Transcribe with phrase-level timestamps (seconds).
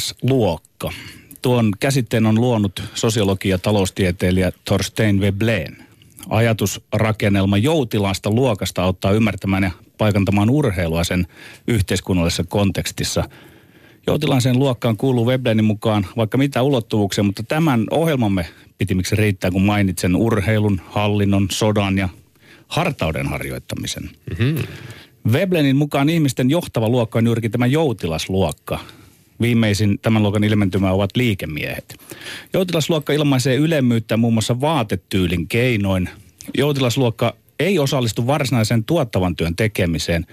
[0.00, 0.92] Joutilasluokka.
[1.42, 5.76] Tuon käsitteen on luonut sosiologi ja taloustieteilijä Thorstein Veblen.
[6.28, 11.26] Ajatusrakennelma joutilasta luokasta auttaa ymmärtämään ja paikantamaan urheilua sen
[11.68, 13.24] yhteiskunnallisessa kontekstissa.
[14.06, 18.46] Joutilaisen luokkaan kuuluu Veblenin mukaan vaikka mitä ulottuvuuksia, mutta tämän ohjelmamme
[18.78, 22.08] pitimiksi riittää, kun mainitsen urheilun, hallinnon, sodan ja
[22.68, 24.02] hartauden harjoittamisen.
[24.30, 24.62] Mm-hmm.
[25.32, 28.78] Veblenin mukaan ihmisten johtava luokka on juurikin tämä joutilasluokka.
[29.40, 31.96] Viimeisin tämän luokan ilmentymä ovat liikemiehet.
[32.52, 36.08] Joutilasluokka ilmaisee ylemmyyttä muun muassa vaatetyylin keinoin.
[36.58, 40.26] Joutilasluokka ei osallistu varsinaiseen tuottavan työn tekemiseen.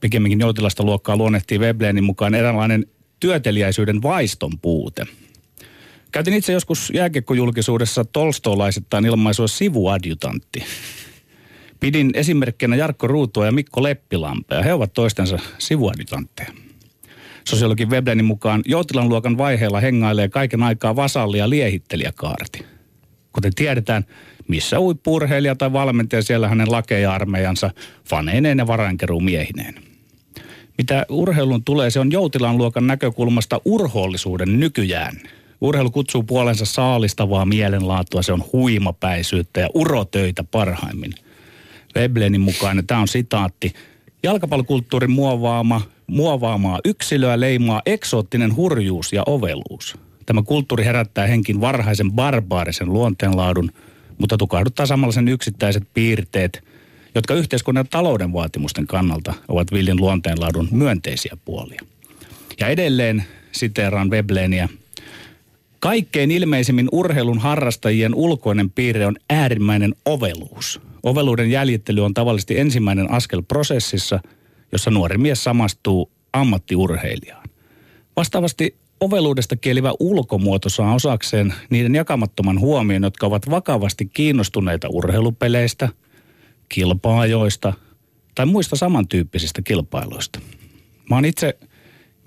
[0.00, 2.86] Pikemminkin joutilasta luokkaa luonnehtii Veblenin mukaan eräänlainen
[3.20, 5.06] työteliäisyyden vaiston puute.
[6.12, 10.64] Käytin itse joskus jääkekkojulkisuudessa tolstolaisittain ilmaisua sivuadjutantti.
[11.80, 14.62] Pidin esimerkkinä Jarkko Ruutua ja Mikko Leppilampea.
[14.62, 16.65] He ovat toistensa sivuadjutantteja.
[17.48, 22.64] Sosiologin Webdenin mukaan joutilan luokan vaiheella hengailee kaiken aikaa vasalli- ja liehittelijäkaarti.
[23.32, 24.04] Kuten tiedetään,
[24.48, 27.70] missä uippurheilija tai valmentaja siellä hänen lakeja-armeijansa
[28.08, 29.74] faneineen ja varainkeruu miehineen.
[30.78, 35.16] Mitä urheilun tulee, se on joutilan luokan näkökulmasta urhoollisuuden nykyjään.
[35.60, 41.14] Urheilu kutsuu puolensa saalistavaa mielenlaatua, se on huimapäisyyttä ja urotöitä parhaimmin–
[41.96, 43.72] Veblenin mukaan, tämä on sitaatti,
[44.22, 49.98] jalkapallokulttuurin muovaama, muovaamaa yksilöä leimaa eksoottinen hurjuus ja oveluus.
[50.26, 53.70] Tämä kulttuuri herättää henkin varhaisen barbaarisen luonteenlaadun,
[54.18, 56.64] mutta tukahduttaa samalla sen yksittäiset piirteet,
[57.14, 61.80] jotka yhteiskunnan ja talouden vaatimusten kannalta ovat villin luonteenlaadun myönteisiä puolia.
[62.60, 64.68] Ja edelleen siteeraan Webleniä.
[65.80, 70.80] Kaikkein ilmeisimmin urheilun harrastajien ulkoinen piirre on äärimmäinen oveluus.
[71.02, 74.20] Oveluuden jäljittely on tavallisesti ensimmäinen askel prosessissa,
[74.72, 77.48] jossa nuori mies samastuu ammattiurheilijaan.
[78.16, 85.88] Vastaavasti oveluudesta kielivä ulkomuoto saa osakseen niiden jakamattoman huomion, jotka ovat vakavasti kiinnostuneita urheilupeleistä,
[86.68, 87.72] kilpaajoista
[88.34, 90.40] tai muista samantyyppisistä kilpailuista.
[91.10, 91.58] Mä oon itse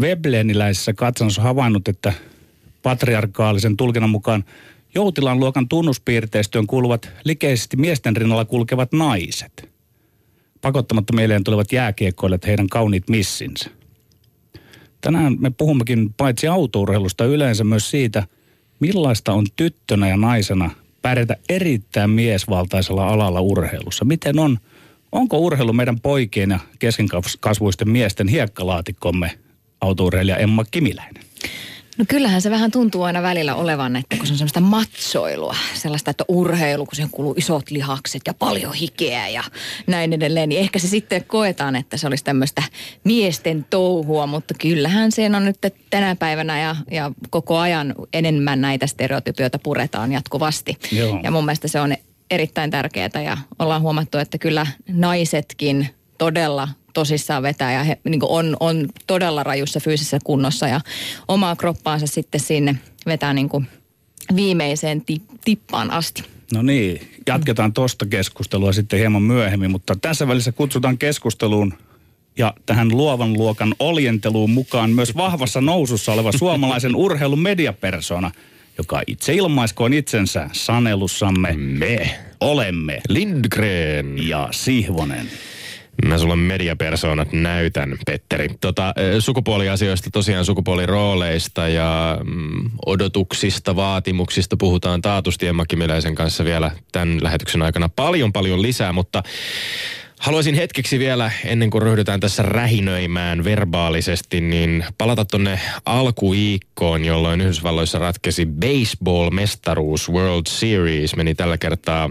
[0.01, 2.13] Webleniläisessä katsannossa havainnut, että
[2.81, 4.43] patriarkaalisen tulkinnan mukaan
[4.95, 9.69] Joutilan luokan tunnuspiirteistöön kuuluvat likeisesti miesten rinnalla kulkevat naiset.
[10.61, 13.69] Pakottamatta mieleen tulevat jääkiekkoilijat heidän kauniit missinsä.
[15.01, 18.27] Tänään me puhummekin paitsi autourheilusta yleensä myös siitä,
[18.79, 20.71] millaista on tyttönä ja naisena
[21.01, 24.05] pärjätä erittäin miesvaltaisella alalla urheilussa.
[24.05, 24.57] Miten on,
[25.11, 29.39] onko urheilu meidän poikien ja keskenkasvuisten miesten hiekkalaatikkomme
[29.81, 31.23] autourheilija Emma Kimiläinen?
[31.99, 36.11] No kyllähän se vähän tuntuu aina välillä olevan, että kun se on semmoista matsoilua, sellaista,
[36.11, 39.43] että urheilu, kun siihen kuuluu isot lihakset ja paljon hikeä ja
[39.87, 42.63] näin edelleen, niin ehkä se sitten koetaan, että se olisi tämmöistä
[43.03, 45.57] miesten touhua, mutta kyllähän siinä on nyt
[45.89, 50.77] tänä päivänä ja, ja koko ajan enemmän näitä stereotypioita puretaan jatkuvasti.
[50.91, 51.19] Joo.
[51.23, 51.95] Ja mun mielestä se on
[52.31, 55.87] erittäin tärkeää ja ollaan huomattu, että kyllä naisetkin
[56.17, 60.81] todella tosissaan vetää ja he niin on, on todella rajussa fyysisessä kunnossa ja
[61.27, 63.67] omaa kroppaansa sitten sinne vetää niin kuin
[64.35, 65.03] viimeiseen
[65.45, 66.23] tippaan asti.
[66.53, 71.73] No niin, jatketaan tuosta keskustelua sitten hieman myöhemmin, mutta tässä välissä kutsutaan keskusteluun
[72.37, 78.31] ja tähän luovan luokan oljenteluun mukaan myös vahvassa nousussa oleva suomalaisen urheilun mediapersona,
[78.77, 81.53] joka itse ilmaiskoon itsensä sanelussamme.
[81.53, 85.29] Me olemme Lindgren ja Sihvonen.
[86.05, 88.49] Mä sulle mediapersoonat näytän, Petteri.
[88.61, 97.23] Tota, sukupuoliasioista, tosiaan sukupuolirooleista ja mm, odotuksista, vaatimuksista puhutaan taatusti Emma Kimiläisen kanssa vielä tämän
[97.23, 99.23] lähetyksen aikana paljon paljon lisää, mutta
[100.19, 107.99] Haluaisin hetkeksi vielä, ennen kuin ryhdytään tässä rähinöimään verbaalisesti, niin palata tuonne alkuiikkoon, jolloin Yhdysvalloissa
[107.99, 111.15] ratkesi baseball-mestaruus World Series.
[111.15, 112.09] Meni tällä kertaa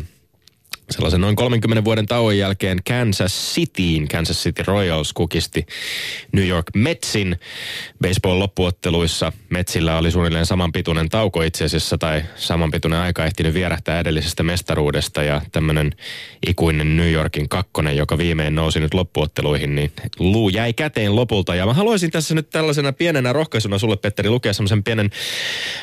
[0.91, 5.67] Sellaisen noin 30 vuoden tauon jälkeen Kansas Cityin Kansas City Royals kukisti
[6.33, 7.37] New York Metsin
[8.05, 9.33] baseball-loppuotteluissa.
[9.51, 15.41] Metsillä oli suunnilleen samanpituinen tauko itse asiassa tai samanpituinen aika ehtinyt vierähtää edellisestä mestaruudesta ja
[15.53, 15.93] tämmöinen
[16.47, 21.55] ikuinen New Yorkin kakkonen, joka viimein nousi nyt loppuotteluihin, niin luu jäi käteen lopulta.
[21.55, 25.11] Ja mä haluaisin tässä nyt tällaisena pienenä rohkaisuna sulle, Petteri, lukea semmoisen pienen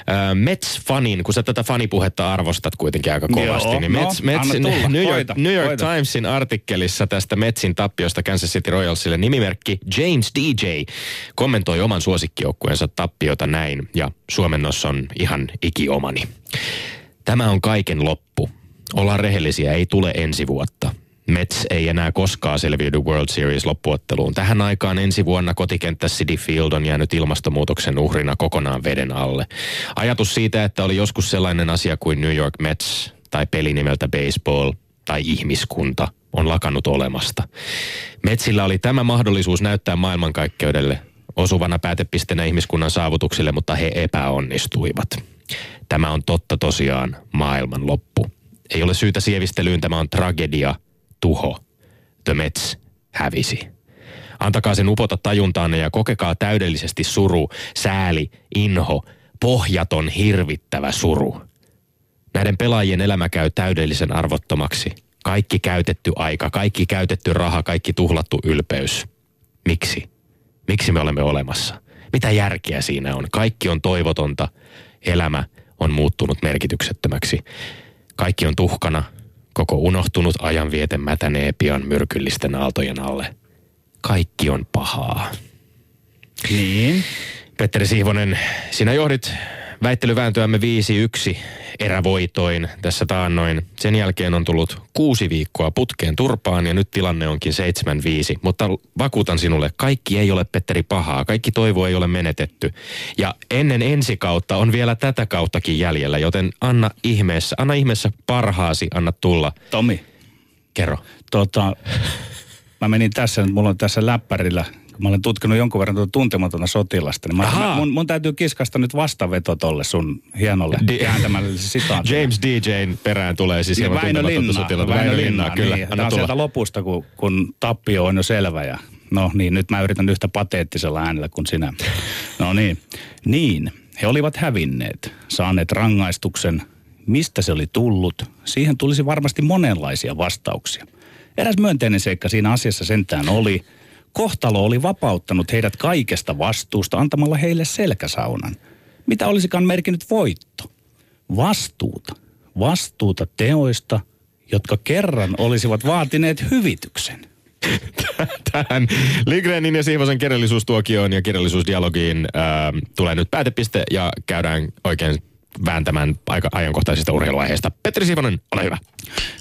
[0.09, 3.69] äh, Mets-fanin, kun sä tätä fanipuhetta arvostat kuitenkin aika kovasti.
[3.69, 4.47] Joo, niin no, Mets, Mets,
[4.95, 5.93] New York, Koita, New York koita.
[5.93, 10.81] Timesin artikkelissa tästä Metsin tappiosta Kansas City Royalsille nimimerkki James DJ
[11.35, 16.23] kommentoi oman suosikkijoukkueensa tappiota näin, ja suomennos on ihan ikiomani.
[17.25, 18.49] Tämä on kaiken loppu.
[18.93, 20.95] Ollaan rehellisiä, ei tule ensi vuotta.
[21.27, 24.33] Mets ei enää koskaan selviydy World Series loppuotteluun.
[24.33, 29.45] Tähän aikaan ensi vuonna kotikenttä City Field on jäänyt ilmastonmuutoksen uhrina kokonaan veden alle.
[29.95, 34.71] Ajatus siitä, että oli joskus sellainen asia kuin New York Mets tai peli nimeltä baseball
[35.05, 37.47] tai ihmiskunta on lakannut olemasta.
[38.23, 41.01] Metsillä oli tämä mahdollisuus näyttää maailmankaikkeudelle
[41.35, 45.09] osuvana päätepisteenä ihmiskunnan saavutuksille, mutta he epäonnistuivat.
[45.89, 48.31] Tämä on totta tosiaan maailman loppu.
[48.69, 50.75] Ei ole syytä sievistelyyn, tämä on tragedia,
[51.21, 51.59] tuho.
[52.23, 52.77] The Mets
[53.11, 53.59] hävisi.
[54.39, 59.05] Antakaa sen upota tajuntaanne ja kokekaa täydellisesti suru, sääli, inho,
[59.39, 61.41] pohjaton hirvittävä suru.
[62.35, 64.89] Näiden pelaajien elämä käy täydellisen arvottomaksi.
[65.23, 69.05] Kaikki käytetty aika, kaikki käytetty raha, kaikki tuhlattu ylpeys.
[69.67, 70.09] Miksi?
[70.67, 71.81] Miksi me olemme olemassa?
[72.13, 73.27] Mitä järkeä siinä on?
[73.31, 74.47] Kaikki on toivotonta.
[75.01, 75.43] Elämä
[75.79, 77.39] on muuttunut merkityksettömäksi.
[78.15, 79.03] Kaikki on tuhkana.
[79.53, 83.35] Koko unohtunut ajanviete mätänee pian myrkyllisten aaltojen alle.
[84.01, 85.31] Kaikki on pahaa.
[86.49, 87.03] Niin.
[87.57, 88.39] Petteri Sihvonen,
[88.71, 89.33] sinä johdit
[89.83, 90.59] väittelyvääntöämme
[91.33, 91.37] 5-1
[91.79, 93.65] erävoitoin tässä taannoin.
[93.79, 97.53] Sen jälkeen on tullut kuusi viikkoa putkeen turpaan ja nyt tilanne onkin
[98.35, 98.39] 7-5.
[98.41, 102.73] Mutta vakuutan sinulle, kaikki ei ole Petteri pahaa, kaikki toivo ei ole menetetty.
[103.17, 108.87] Ja ennen ensi kautta on vielä tätä kauttakin jäljellä, joten anna ihmeessä, anna ihmeessä parhaasi,
[108.93, 109.51] anna tulla.
[109.71, 110.03] Tomi,
[110.73, 110.97] Kerro.
[111.31, 111.75] tota,
[112.81, 116.67] mä menin tässä, mulla on tässä läppärillä, kun mä olen tutkinut jonkun verran tuota tuntematonta
[116.67, 122.19] sotilasta, niin mä, mun, mun täytyy kiskasta nyt vastaveto tolle sun hienolle Di- kääntämälle sitaatille.
[122.21, 124.95] James DJn perään tulee siis Ja hieman Väinö tuntematonta sotilasta.
[124.95, 125.75] Väinö Linnaa, kyllä.
[125.75, 125.87] Niin.
[125.87, 128.77] Tämä on sieltä lopusta, kun, kun tappio on jo selvä ja
[129.11, 131.73] no niin, nyt mä yritän yhtä pateettisella äänellä kuin sinä.
[132.39, 132.77] No niin,
[133.25, 133.71] niin,
[134.01, 136.61] he olivat hävinneet, saaneet rangaistuksen.
[137.07, 138.23] Mistä se oli tullut?
[138.45, 140.85] Siihen tulisi varmasti monenlaisia vastauksia.
[141.37, 143.61] Eräs myönteinen seikka siinä asiassa sentään oli,
[144.15, 148.55] kohtalo oli vapauttanut heidät kaikesta vastuusta antamalla heille selkäsaunan.
[149.05, 150.71] Mitä olisikaan merkinnyt voitto?
[151.35, 152.15] Vastuuta.
[152.59, 153.99] Vastuuta teoista,
[154.51, 157.27] jotka kerran olisivat vaatineet hyvityksen.
[158.51, 158.87] Tähän
[159.25, 165.17] Lindgrenin ja Siivosen kirjallisuustuokioon ja kirjallisuusdialogiin ää, tulee nyt päätepiste ja käydään oikein
[165.65, 167.71] vääntämään aika ajankohtaisista urheiluaiheista.
[167.83, 168.77] Petteri Siivonen, ole hyvä.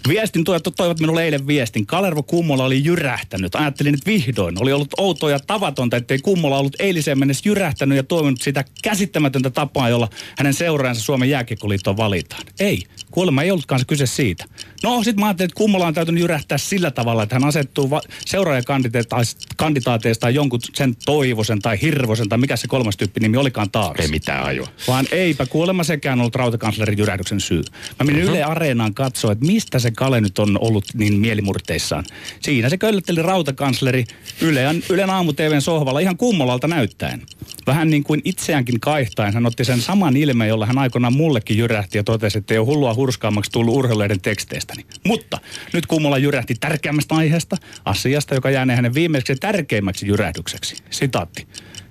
[0.09, 1.87] Viestin tuojat toivat minulle eilen viestin.
[1.87, 3.55] Kalervo Kummola oli jyrähtänyt.
[3.55, 8.03] Ajattelin, että vihdoin oli ollut outoa ja tavatonta, ettei Kummola ollut eiliseen mennessä jyrähtänyt ja
[8.03, 10.09] toiminut sitä käsittämätöntä tapaa, jolla
[10.39, 12.43] hänen seuraajansa Suomen jääkiekkoliittoon valitaan.
[12.61, 12.83] Ei,
[13.15, 14.45] kuulemma ei ollutkaan se kyse siitä.
[14.83, 18.01] No, sit mä ajattelin, että Kummola on täytynyt jyrähtää sillä tavalla, että hän asettuu va-
[18.27, 24.03] seuraajakandidaateista jonkun sen Toivosen tai Hirvosen tai mikä se kolmas tyyppi nimi olikaan taakse.
[24.03, 24.69] Ei mitään ajua.
[24.89, 27.63] Vaan eipä kuulemma sekään ollut rautakanslerin jyrähdyksen syy.
[27.99, 32.05] Mä menin Yle Areenaan katsoa, että mistä se Kale nyt on ollut niin mielimurteissaan.
[32.41, 34.05] Siinä se köllötteli rautakansleri
[34.41, 37.23] Ylen, Ylen aamu TVn sohvalla ihan kummolalta näyttäen.
[37.67, 41.99] Vähän niin kuin itseäänkin kaihtain hän otti sen saman ilmeen, jolla hän aikoinaan mullekin jyrähti
[41.99, 44.87] ja totesi, että ei ole hullua hurskaammaksi tullut urheiluiden teksteistäni.
[45.07, 45.39] Mutta
[45.73, 50.77] nyt kummola jyrähti tärkeämmästä aiheesta, asiasta, joka jäänee hänen viimeiseksi tärkeimmäksi jyrähdykseksi.
[50.91, 51.47] Sitaatti.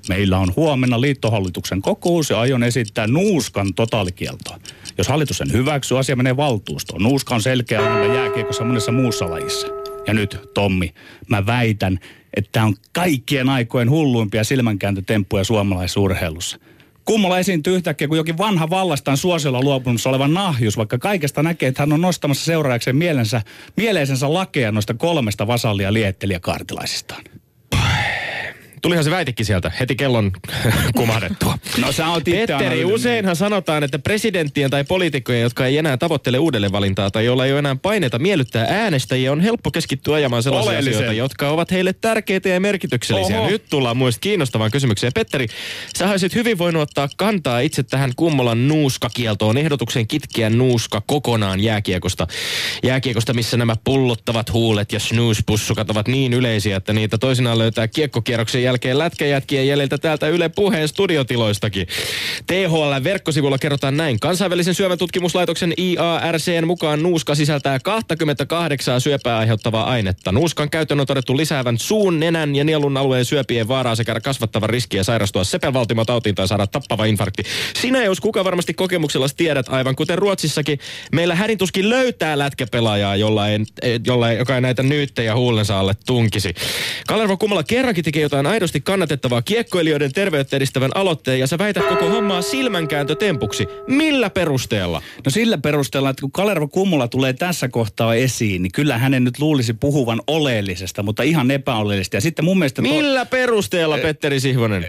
[0.09, 4.59] Meillä on huomenna liittohallituksen kokous ja aion esittää nuuskan totaalikieltoa.
[4.97, 7.03] Jos hallitus sen hyväksyy, asia menee valtuustoon.
[7.03, 9.67] Nuuska on selkeä ongelma jääkiekossa monessa muussa lajissa.
[10.07, 10.93] Ja nyt, Tommi,
[11.29, 11.99] mä väitän,
[12.37, 16.57] että tämä on kaikkien aikojen hulluimpia silmänkääntötemppuja suomalaisurheilussa.
[17.05, 21.81] Kummola esiintyy yhtäkkiä kuin jokin vanha vallastaan suosiolla luopunut oleva nahjus, vaikka kaikesta näkee, että
[21.81, 23.41] hän on nostamassa seuraajakseen mielensä,
[23.77, 27.23] mieleisensä lakeja noista kolmesta vasallia liettelijäkaartilaisistaan.
[28.83, 30.31] Tulihan se väitekin sieltä heti kellon
[30.97, 31.57] kumahdettua.
[31.77, 37.11] No sä oot Petteri, useinhan sanotaan, että presidenttien tai poliitikkojen, jotka ei enää tavoittele uudelleenvalintaa
[37.11, 40.97] tai joilla ei ole enää paineita miellyttää äänestäjiä, on helppo keskittyä ajamaan sellaisia Oleellisen.
[40.97, 43.39] asioita, jotka ovat heille tärkeitä ja merkityksellisiä.
[43.39, 43.49] Oho.
[43.49, 45.13] Nyt tullaan muista kiinnostavaan kysymykseen.
[45.13, 45.47] Petteri,
[45.97, 52.27] sä olisit hyvin voinut ottaa kantaa itse tähän Kummolan nuuskakieltoon, ehdotuksen kitkeä nuuska kokonaan jääkiekosta.
[52.83, 58.63] Jääkiekosta, missä nämä pullottavat huulet ja snooze-pussukat ovat niin yleisiä, että niitä toisinaan löytää kiekkokierroksen
[58.63, 61.87] jälkeen jälkeen lätkäjätkien jäljiltä täältä Yle Puheen studiotiloistakin.
[62.47, 64.19] THL verkkosivulla kerrotaan näin.
[64.19, 70.31] Kansainvälisen syömätutkimuslaitoksen IARCn mukaan nuuska sisältää 28 syöpää aiheuttavaa ainetta.
[70.31, 75.03] Nuuskan käytön on todettu lisäävän suun, nenän ja nielun alueen syöpien vaaraa sekä kasvattavan riskiä
[75.03, 77.43] sairastua sepelvaltimotautiin tai saada tappava infarkti.
[77.81, 80.79] Sinä jos kuka varmasti kokemuksella tiedät aivan kuten Ruotsissakin.
[81.11, 83.59] Meillä hädintuskin löytää lätkäpelaajaa, jolla ei,
[84.05, 86.53] jolla ei, joka ei näitä nyyttejä huulensa alle tunkisi.
[87.07, 88.45] Kalervo Kumala kerrankin teki jotain
[88.83, 93.67] kannatettavaa kiekkoilijoiden terveyttä edistävän aloitteen ja sä väität koko hommaa silmänkääntötempuksi.
[93.87, 95.01] Millä perusteella?
[95.25, 99.39] No sillä perusteella, että kun Kalervo Kummula tulee tässä kohtaa esiin, niin kyllä hänen nyt
[99.39, 102.17] luulisi puhuvan oleellisesta, mutta ihan epäoleellista.
[102.17, 102.81] Ja sitten mun mielestä...
[102.81, 104.85] Millä perusteella, Petteri Sihvonen?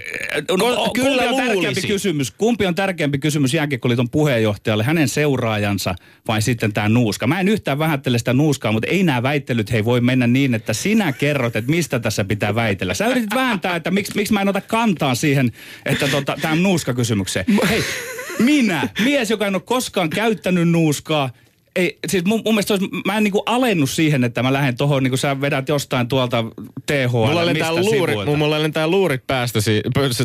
[0.48, 2.30] No, no, Ko- kyllä kyllä on tärkeämpi kysymys.
[2.30, 5.94] Kumpi on tärkeämpi kysymys Jääkiekkoliiton puheenjohtajalle, hänen seuraajansa
[6.28, 7.26] vai sitten tämä nuuska?
[7.26, 10.72] Mä en yhtään vähättele sitä nuuskaa, mutta ei nämä väittelyt hei voi mennä niin, että
[10.72, 12.94] sinä kerrot, että mistä tässä pitää väitellä.
[12.94, 15.52] Sä yritit vääntää, että miksi, miksi mä en ota kantaa siihen,
[15.84, 17.46] että tota, tämä nuuska-kysymykseen.
[17.68, 17.84] Hei,
[18.38, 21.30] minä, mies, joka en ole koskaan käyttänyt nuuskaa,
[21.76, 25.02] ei, siis mun, mun mielestä olisi, mä en niinku alennut siihen, että mä lähden tohon,
[25.02, 26.44] niin kuin sä vedät jostain tuolta
[26.86, 28.36] THL, Mulla lentää, mistä luurit, sivuilta.
[28.36, 29.82] mulla lentää luurit päästäsi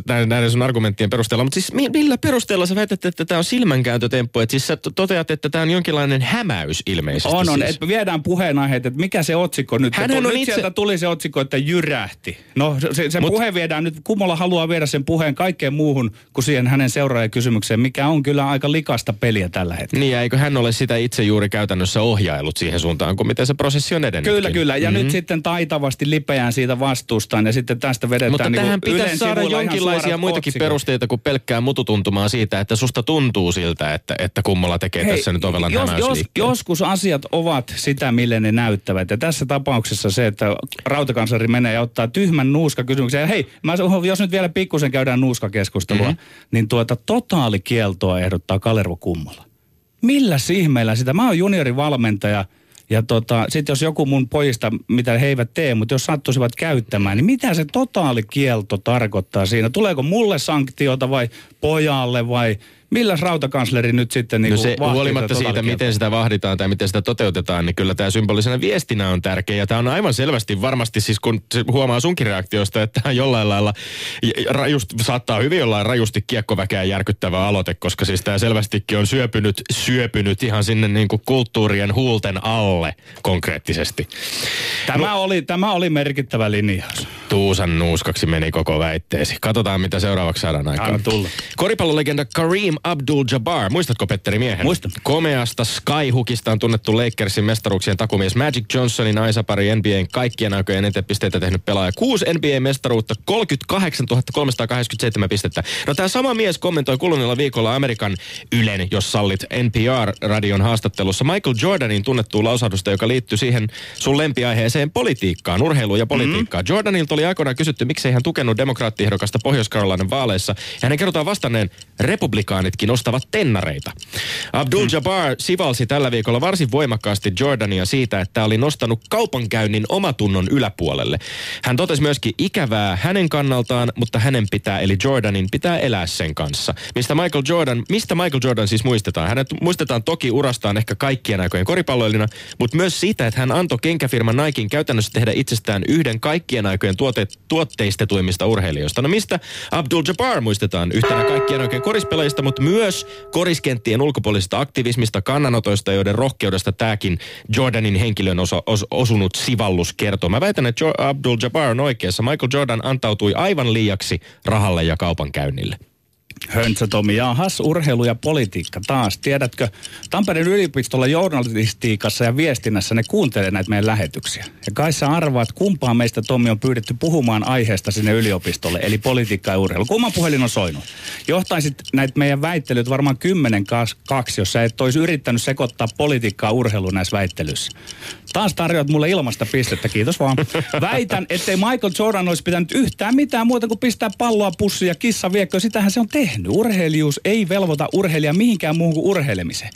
[0.08, 1.44] näiden, näiden sun argumenttien perusteella.
[1.44, 4.40] Mutta siis mi- millä perusteella sä väität, että tämä on silmänkääntötemppu?
[4.40, 7.60] Että siis sä to- toteat, että tämä on jonkinlainen hämäys ilmeisesti On, on.
[7.60, 7.70] siis.
[7.74, 10.24] Että viedään puheenaiheet, että mikä se otsikko nyt Hänhän on.
[10.24, 12.38] Nyt itse- sieltä tuli se otsikko, että jyrähti.
[12.56, 16.44] No se, se Mut- puhe viedään nyt, Kumola haluaa viedä sen puheen kaikkeen muuhun kuin
[16.46, 20.00] siihen hänen seuraajakysymykseen, mikä on kyllä aika likasta peliä tällä hetkellä.
[20.00, 23.54] Niin, ja eikö hän ole sitä itse juuri käytännössä ohjailut siihen suuntaan, kuin miten se
[23.54, 24.34] prosessi on edennyt?
[24.34, 24.78] Kyllä, kyllä.
[24.78, 25.04] Ja mm-hmm.
[25.04, 29.42] nyt sitten taitavasti lipeään siitä vastustaan ja sitten tästä vedetään Mutta niin tähän pitäisi saada
[29.42, 30.66] jonkinlaisia muitakin otsikot.
[30.66, 35.34] perusteita kuin pelkkää mututuntumaa siitä, että susta tuntuu siltä, että, että kummalla tekee Hei, tässä
[35.34, 39.10] nyt ovelan jos, jos, joskus asiat ovat sitä, mille ne näyttävät.
[39.10, 40.46] Ja tässä tapauksessa se, että
[40.86, 43.28] rautakansari menee ja ottaa tyhmän nuuskakysymyksen.
[43.28, 43.76] Hei, mä,
[44.08, 46.12] jos nyt vielä pikkusen käydään nuuskakeskustelua, Mhm.
[46.12, 46.48] mm-hmm.
[46.52, 49.49] niin tuota totaalikieltoa ehdottaa Kalervo Kummola.
[50.02, 51.14] Millä ihmeellä sitä?
[51.14, 52.46] Mä oon juniorivalmentaja.
[52.90, 57.18] Ja tota, sitten jos joku mun pojista, mitä he eivät tee, mutta jos sattuisivat käyttämään,
[57.18, 59.70] niin mitä se totaalikielto tarkoittaa siinä?
[59.70, 61.30] Tuleeko mulle sanktiota vai
[61.62, 62.58] pojalle vai
[62.90, 65.74] milläs rautakansleri nyt sitten niin No se, huolimatta siitä, totaalikieltoa?
[65.74, 69.56] miten sitä vahditaan tai miten sitä toteutetaan, niin kyllä tämä symbolisena viestinä on tärkeä.
[69.56, 73.74] Ja tämä on aivan selvästi varmasti, siis kun se huomaa sunkin reaktiosta, että jollain lailla,
[74.50, 80.44] rajust, saattaa hyvin jollain rajusti kiekkoväkeä järkyttävä aloite, koska siis tämä selvästikin on syöpynyt, syöpynyt
[80.44, 84.08] ihan sinne niin kuin kulttuurien huulten alle konkreettisesti.
[84.88, 87.08] Tämä, oli, tämä oli merkittävä linjaus.
[87.30, 89.38] Tuusan nuuskaksi meni koko väitteesi.
[89.42, 91.04] Katsotaan, mitä seuraavaksi saadaan aikaan.
[91.04, 91.30] Tulla.
[91.58, 93.70] Koripallolegenda Kareem Abdul-Jabbar.
[93.70, 94.66] Muistatko Petteri miehen?
[94.66, 94.92] Muistan.
[95.04, 101.40] Komeasta Skyhookista on tunnettu Lakersin mestaruuksien takumies Magic Johnsonin aisapari NBAn kaikkien aikojen eniten pisteitä
[101.40, 101.92] tehnyt pelaaja.
[101.92, 105.64] Kuusi NBA-mestaruutta, 38 387 pistettä.
[105.88, 108.18] No tämä sama mies kommentoi kuluneella viikolla Amerikan
[108.52, 115.62] Ylen, jos sallit NPR-radion haastattelussa Michael Jordanin tunnettuun lausahdusta, joka liittyy siihen sun lempiaiheeseen politiikkaan,
[115.62, 116.64] urheiluun ja politiikkaan.
[116.64, 116.74] Mm.
[116.74, 120.56] Jordanilta oli aikoinaan kysytty, miksei hän tukenut demokraattiehdokasta Pohjois-Carolinan vaaleissa.
[120.58, 121.70] Ja hänen kerrotaan vastanneen,
[122.70, 123.92] republikaanitkin ostavat tennareita.
[124.54, 131.20] Abdul-Jabbar sivalsi tällä viikolla varsin voimakkaasti Jordania siitä, että oli nostanut kaupankäynnin omatunnon yläpuolelle.
[131.64, 136.74] Hän totesi myöskin ikävää hänen kannaltaan, mutta hänen pitää, eli Jordanin pitää elää sen kanssa.
[136.96, 139.28] Mistä Michael Jordan, mistä Michael Jordan siis muistetaan?
[139.28, 142.28] Hänet muistetaan toki urastaan ehkä kaikkien aikojen koripalloilina,
[142.60, 147.28] mutta myös siitä, että hän antoi kenkäfirman Nikein käytännössä tehdä itsestään yhden kaikkien aikojen tuote,
[147.48, 149.02] tuotteistetuimmista urheilijoista.
[149.02, 149.40] No mistä
[149.72, 157.20] Abdul-Jabbar muistetaan yhtenä kaikkien aikojen korispelaajista, mutta myös koriskenttien ulkopuolisesta aktivismista, kannanotoista, joiden rohkeudesta tämäkin
[157.56, 160.30] Jordanin henkilön osa, os, osunut sivallus kertoo.
[160.30, 162.24] Mä väitän, että jo, Abdul-Jabbar on oikeassa.
[162.24, 165.89] Michael Jordan antautui aivan liiaksi rahalle ja kaupankäynnille.
[166.50, 169.18] Höntsä Tomi, jahas, urheilu ja politiikka taas.
[169.18, 169.68] Tiedätkö,
[170.10, 174.46] Tampereen yliopistolla journalistiikassa ja viestinnässä ne kuuntelee näitä meidän lähetyksiä.
[174.66, 179.52] Ja kai sä arvaat, kumpaa meistä Tomi on pyydetty puhumaan aiheesta sinne yliopistolle, eli politiikka
[179.52, 179.86] ja urheilu.
[179.86, 180.84] Kumman puhelin on soinut?
[181.28, 183.64] Johtaisit näitä meidän väittelyt varmaan kymmenen
[184.08, 187.72] kaksi, jos sä et olisi yrittänyt sekoittaa politiikkaa urheiluun näissä väittelyissä.
[188.34, 190.38] Taas tarjoat mulle ilmasta pistettä, kiitos vaan.
[190.82, 195.34] Väitän, ettei Michael Jordan olisi pitänyt yhtään mitään muuta kuin pistää palloa pussiin ja kissa
[195.34, 195.60] viekö.
[195.60, 196.39] Sitähän se on tehnyt.
[196.48, 199.72] Urheilijuus ei velvoita urheilijaa mihinkään muuhun kuin urheilemiseen.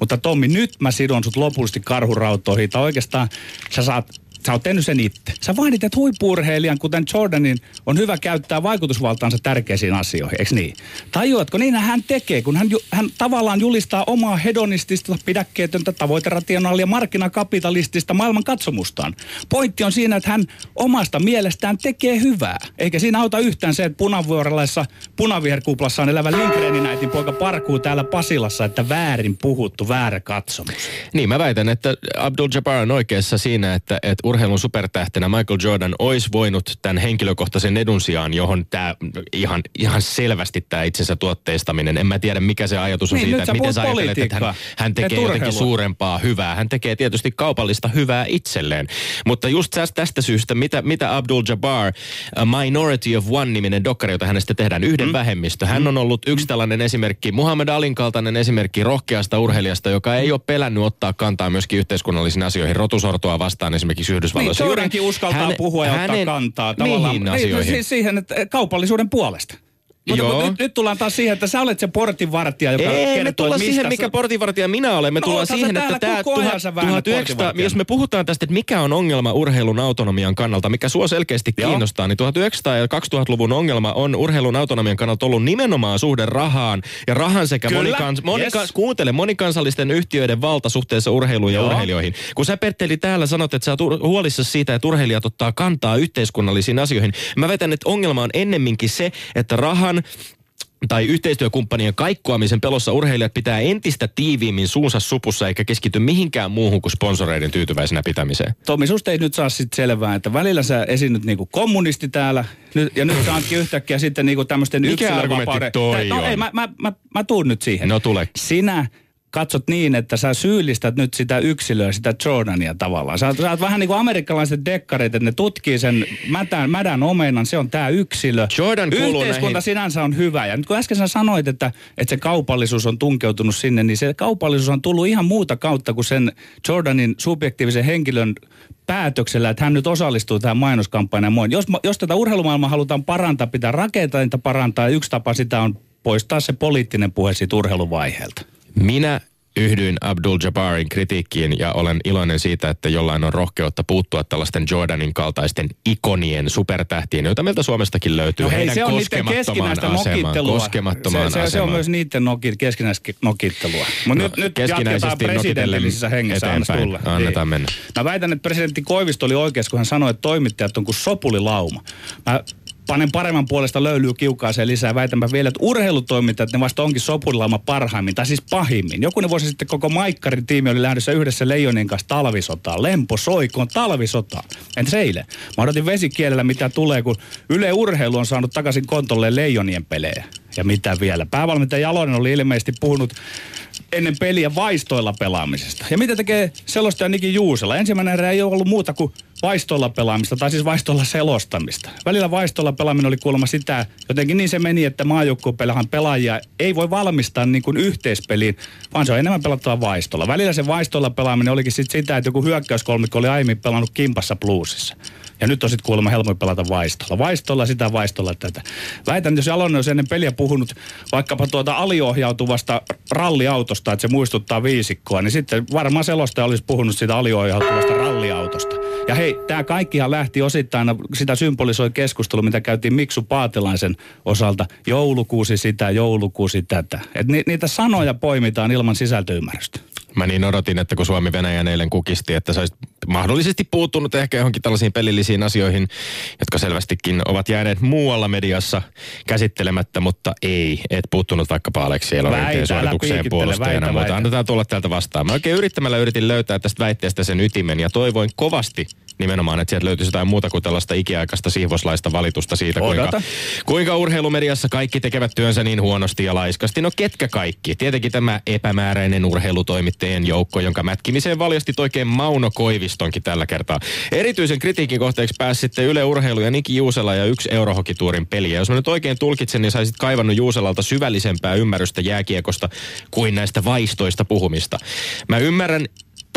[0.00, 2.70] Mutta Tommi, nyt mä sidon sut lopullisesti karhurautoihin.
[2.70, 3.28] Tai oikeastaan
[3.70, 5.32] sä saat sä oot tehnyt sen itse.
[5.40, 10.74] Sä vaadit, että huippurheilijan, kuten Jordanin, on hyvä käyttää vaikutusvaltaansa tärkeisiin asioihin, eikö niin?
[11.12, 18.44] Tajuatko, niin hän tekee, kun hän, hän tavallaan julistaa omaa hedonistista, pidäkkeetöntä, tavoiterationaalia, markkinakapitalistista maailman
[18.44, 19.14] katsomustaan.
[19.48, 20.44] Pointti on siinä, että hän
[20.76, 22.58] omasta mielestään tekee hyvää.
[22.78, 24.84] Eikä siinä auta yhtään se, että punavuorelaisessa
[25.16, 30.88] punaviherkuplassa on elävä Lindgrenin äitin poika parkuu täällä Pasilassa, että väärin puhuttu, väärä katsomus.
[31.12, 35.94] Niin, mä väitän, että Abdul Jabbar on oikeassa siinä, että, että urheilun supertähtenä Michael Jordan
[35.98, 38.94] olisi voinut tämän henkilökohtaisen edun sijaan, johon tämä
[39.32, 43.42] ihan, ihan selvästi tämä itsensä tuotteistaminen, en mä tiedä mikä se ajatus on Niin, siitä,
[43.42, 46.54] että miten sä ajattelet, että hän, hän tekee jotenkin suurempaa hyvää.
[46.54, 48.86] Hän tekee tietysti kaupallista hyvää itselleen.
[49.26, 51.92] Mutta just tästä, syystä, mitä, mitä Abdul Jabbar,
[52.62, 55.12] Minority of One-niminen dokkari, jota hänestä tehdään, yhden mm.
[55.12, 55.66] vähemmistö.
[55.66, 60.40] Hän on ollut yksi tällainen esimerkki, Muhammad Alin kaltainen esimerkki rohkeasta urheilijasta, joka ei ole
[60.46, 64.64] pelännyt ottaa kantaa myöskin yhteiskunnallisiin asioihin, rotusortoa vastaan esimerkiksi Yhdysvalloissa.
[64.64, 67.14] Jordankin uskaltaa häne- puhua ja ottaa hänen- kantaa tavallaan.
[67.14, 67.72] Mihin Niin, asioihin?
[67.74, 69.54] siis siihen, että kaupallisuuden puolesta.
[70.08, 70.40] Mutta Joo.
[70.40, 73.32] kun nyt, nyt tullaan taas siihen, että sä olet se portinvartija, joka Ei, me kertoo,
[73.32, 75.14] tullaan että siihen, mistä mikä portinvartija minä olen.
[75.14, 77.64] Me No, tullaan siihen, että tämä koko ajan sä väännät 1900, portinvartijana.
[77.64, 81.70] jos me puhutaan tästä, että mikä on ongelma urheilun autonomian kannalta, mikä sua selkeästi Joo.
[81.70, 87.14] kiinnostaa, niin 1900- ja 2000-luvun ongelma on urheilun autonomian kannalta ollut nimenomaan suhde rahaan ja
[87.14, 88.72] rahan sekä Kyllä, monikans, monikans, yes.
[88.72, 91.66] kuuntele, monikansallisten yhtiöiden valta suhteessa urheiluun ja Joo.
[91.66, 92.14] urheilijoihin.
[92.34, 96.78] Kun sä Pertteli täällä sanot, että sä oot huolissasi siitä, että urheilijat ottaa kantaa yhteiskunnallisiin
[96.78, 99.95] asioihin, mä väitän, että ongelma on ennemminkin se, että rahan
[100.88, 106.92] tai yhteistyökumppanien kaikkoamisen pelossa urheilijat pitää entistä tiiviimmin suunsa supussa eikä keskity mihinkään muuhun kuin
[106.92, 108.54] sponsoreiden tyytyväisenä pitämiseen.
[108.66, 112.96] Tommi, susta ei nyt saa sit selvää, että välillä sä esiinnyt niinku kommunisti täällä, nyt,
[112.96, 115.38] ja nyt sä ootkin yhtäkkiä sitten niinku tämmöisten Mikä yksilönvapauden...
[115.38, 116.24] argumentti toi no, on?
[116.24, 117.88] ei, mä, mä, mä, mä tuun nyt siihen.
[117.88, 118.28] No tule.
[118.36, 118.86] Sinä
[119.36, 123.18] katsot niin, että sä syyllistät nyt sitä yksilöä, sitä Jordania tavallaan.
[123.18, 127.02] Sä, oot- sä oot vähän niin kuin amerikkalaiset dekkarit, että ne tutkii sen mätän, mädän
[127.02, 128.46] omenan, se on tämä yksilö.
[128.58, 130.46] Jordan Yhteiskunta näihin- sinänsä on hyvä.
[130.46, 134.14] Ja nyt kun äsken sä sanoit, että, että se kaupallisuus on tunkeutunut sinne, niin se
[134.14, 136.32] kaupallisuus on tullut ihan muuta kautta kuin sen
[136.68, 138.34] Jordanin subjektiivisen henkilön
[138.86, 141.24] päätöksellä, että hän nyt osallistuu tähän mainoskampanjaan.
[141.24, 141.50] ja muun.
[141.50, 144.88] Jos, jos tätä urheilumaailmaa halutaan parantaa, pitää rakenteita parantaa.
[144.88, 148.55] ja Yksi tapa sitä on poistaa se poliittinen puhe siitä urheiluvaiheelta.
[148.80, 149.20] Minä
[149.56, 155.14] yhdyin Abdul Jabbarin kritiikkiin ja olen iloinen siitä, että jollain on rohkeutta puuttua tällaisten Jordanin
[155.14, 158.44] kaltaisten ikonien supertähtien, joita meiltä Suomestakin löytyy.
[158.44, 160.52] No hei, se on niiden keskinäistä asemaan, nokittelua.
[160.58, 163.86] Koskemattomaan se, se, se on myös niiden noki, keskinäistä nokittelua.
[164.06, 166.46] Mutta No, nyt, nyt jatketaan presidentillisessä nokitellen hengessä.
[166.46, 166.82] Anna eteenpäin.
[166.82, 167.14] tulla.
[167.16, 167.50] Annetaan Niin.
[167.50, 167.68] mennä.
[167.96, 171.82] Mä väitän, että presidentti Koivisto oli oikeassa, kun hän sanoi, että toimittajat on kuin sopulilauma.
[172.26, 172.40] Mä
[172.86, 174.94] panen paremman puolesta löylyy kiukaaseen lisää.
[174.94, 179.02] Väitänpä vielä, että urheilutoimittajat, ne vasta onkin sopulilauma parhaimmin, tai siis pahimmin.
[179.02, 182.82] Jokunen vuosi sitten koko Maikkarin tiimi oli lähdössä yhdessä Leijonien kanssa talvisotaan.
[182.82, 184.44] Lempo soikoon talvisotaan.
[184.76, 185.24] Entäs eilen?
[185.56, 187.16] Mä odotin vesikielellä, mitä tulee, kun
[187.50, 190.24] Yle Urheilu on saanut takaisin kontolle Leijonien pelejä.
[190.56, 191.26] Ja mitä vielä?
[191.26, 193.14] Päävalmentaja Jalonen oli ilmeisesti puhunut
[193.92, 195.86] ennen peliä vaistoilla pelaamisesta.
[195.90, 197.76] Ja mitä tekee selostaja Niki Juusela?
[197.76, 201.90] Ensimmäinen erä ei ole ollut muuta kuin vaistoilla pelaamista, tai siis vaistoilla selostamista.
[202.06, 206.90] Välillä vaistoilla pelaaminen oli kuulemma sitä, jotenkin niin se meni, että maajoukkuepelahan pelaajia ei voi
[206.90, 208.56] valmistaa niin kuin yhteispeliin,
[208.94, 210.28] vaan se on enemmän pelattava vaistolla.
[210.28, 214.96] Välillä se vaistoilla pelaaminen olikin sitten sitä, että joku hyökkäyskolmikko oli aiemmin pelannut kimpassa bluesissa.
[215.40, 217.18] Ja nyt on sitten kuulemma helpompi pelata vaistolla.
[217.18, 218.62] Vaistolla sitä, vaistolla tätä.
[219.06, 220.74] Väitän, jos Jalonen olisi ennen peliä puhunut
[221.12, 227.16] vaikkapa tuota aliohjautuvasta ralliautosta, että se muistuttaa viisikkoa, niin sitten varmaan selostaja olisi puhunut siitä
[227.16, 228.76] aliohjautuvasta ralliautosta.
[229.08, 234.66] Ja hei, tämä kaikkihan lähti osittain, sitä symbolisoi keskustelu, mitä käytiin Miksu Paatelaisen osalta.
[234.86, 237.00] Joulukuusi sitä, joulukuusi tätä.
[237.14, 239.80] Et ni, niitä sanoja poimitaan ilman sisältöymmärrystä.
[240.16, 242.66] Mä niin odotin, että kun Suomi Venäjän eilen kukisti, että sä
[243.06, 245.88] mahdollisesti puuttunut ehkä johonkin tällaisiin pelillisiin asioihin,
[246.40, 248.82] jotka selvästikin ovat jääneet muualla mediassa
[249.26, 255.26] käsittelemättä, mutta ei, et puuttunut vaikkapa Aleksi Elorinteen suoritukseen puolustajana, mutta annetaan tulla täältä vastaan.
[255.26, 258.86] Mä oikein yrittämällä yritin löytää tästä väitteestä sen ytimen ja toivoin kovasti
[259.18, 263.22] nimenomaan, että sieltä löytyisi jotain muuta kuin tällaista ikiaikaista sihvoslaista valitusta siitä, kuinka,
[263.66, 266.82] kuinka urheilumediassa kaikki tekevät työnsä niin huonosti ja laiskasti.
[266.82, 267.74] No ketkä kaikki?
[267.74, 273.80] Tietenkin tämä epämääräinen urheilutoimittajien joukko, jonka mätkimiseen valjasti oikein Mauno Koivistonkin tällä kertaa.
[274.12, 278.52] Erityisen kritiikin kohteeksi pääsi sitten Yle Urheilu ja Niki Juusela ja yksi Eurohokituurin peli.
[278.52, 282.68] Ja jos mä nyt oikein tulkitsen, niin saisit kaivannut Juuselalta syvällisempää ymmärrystä jääkiekosta
[283.10, 284.78] kuin näistä vaistoista puhumista.
[285.28, 285.86] Mä ymmärrän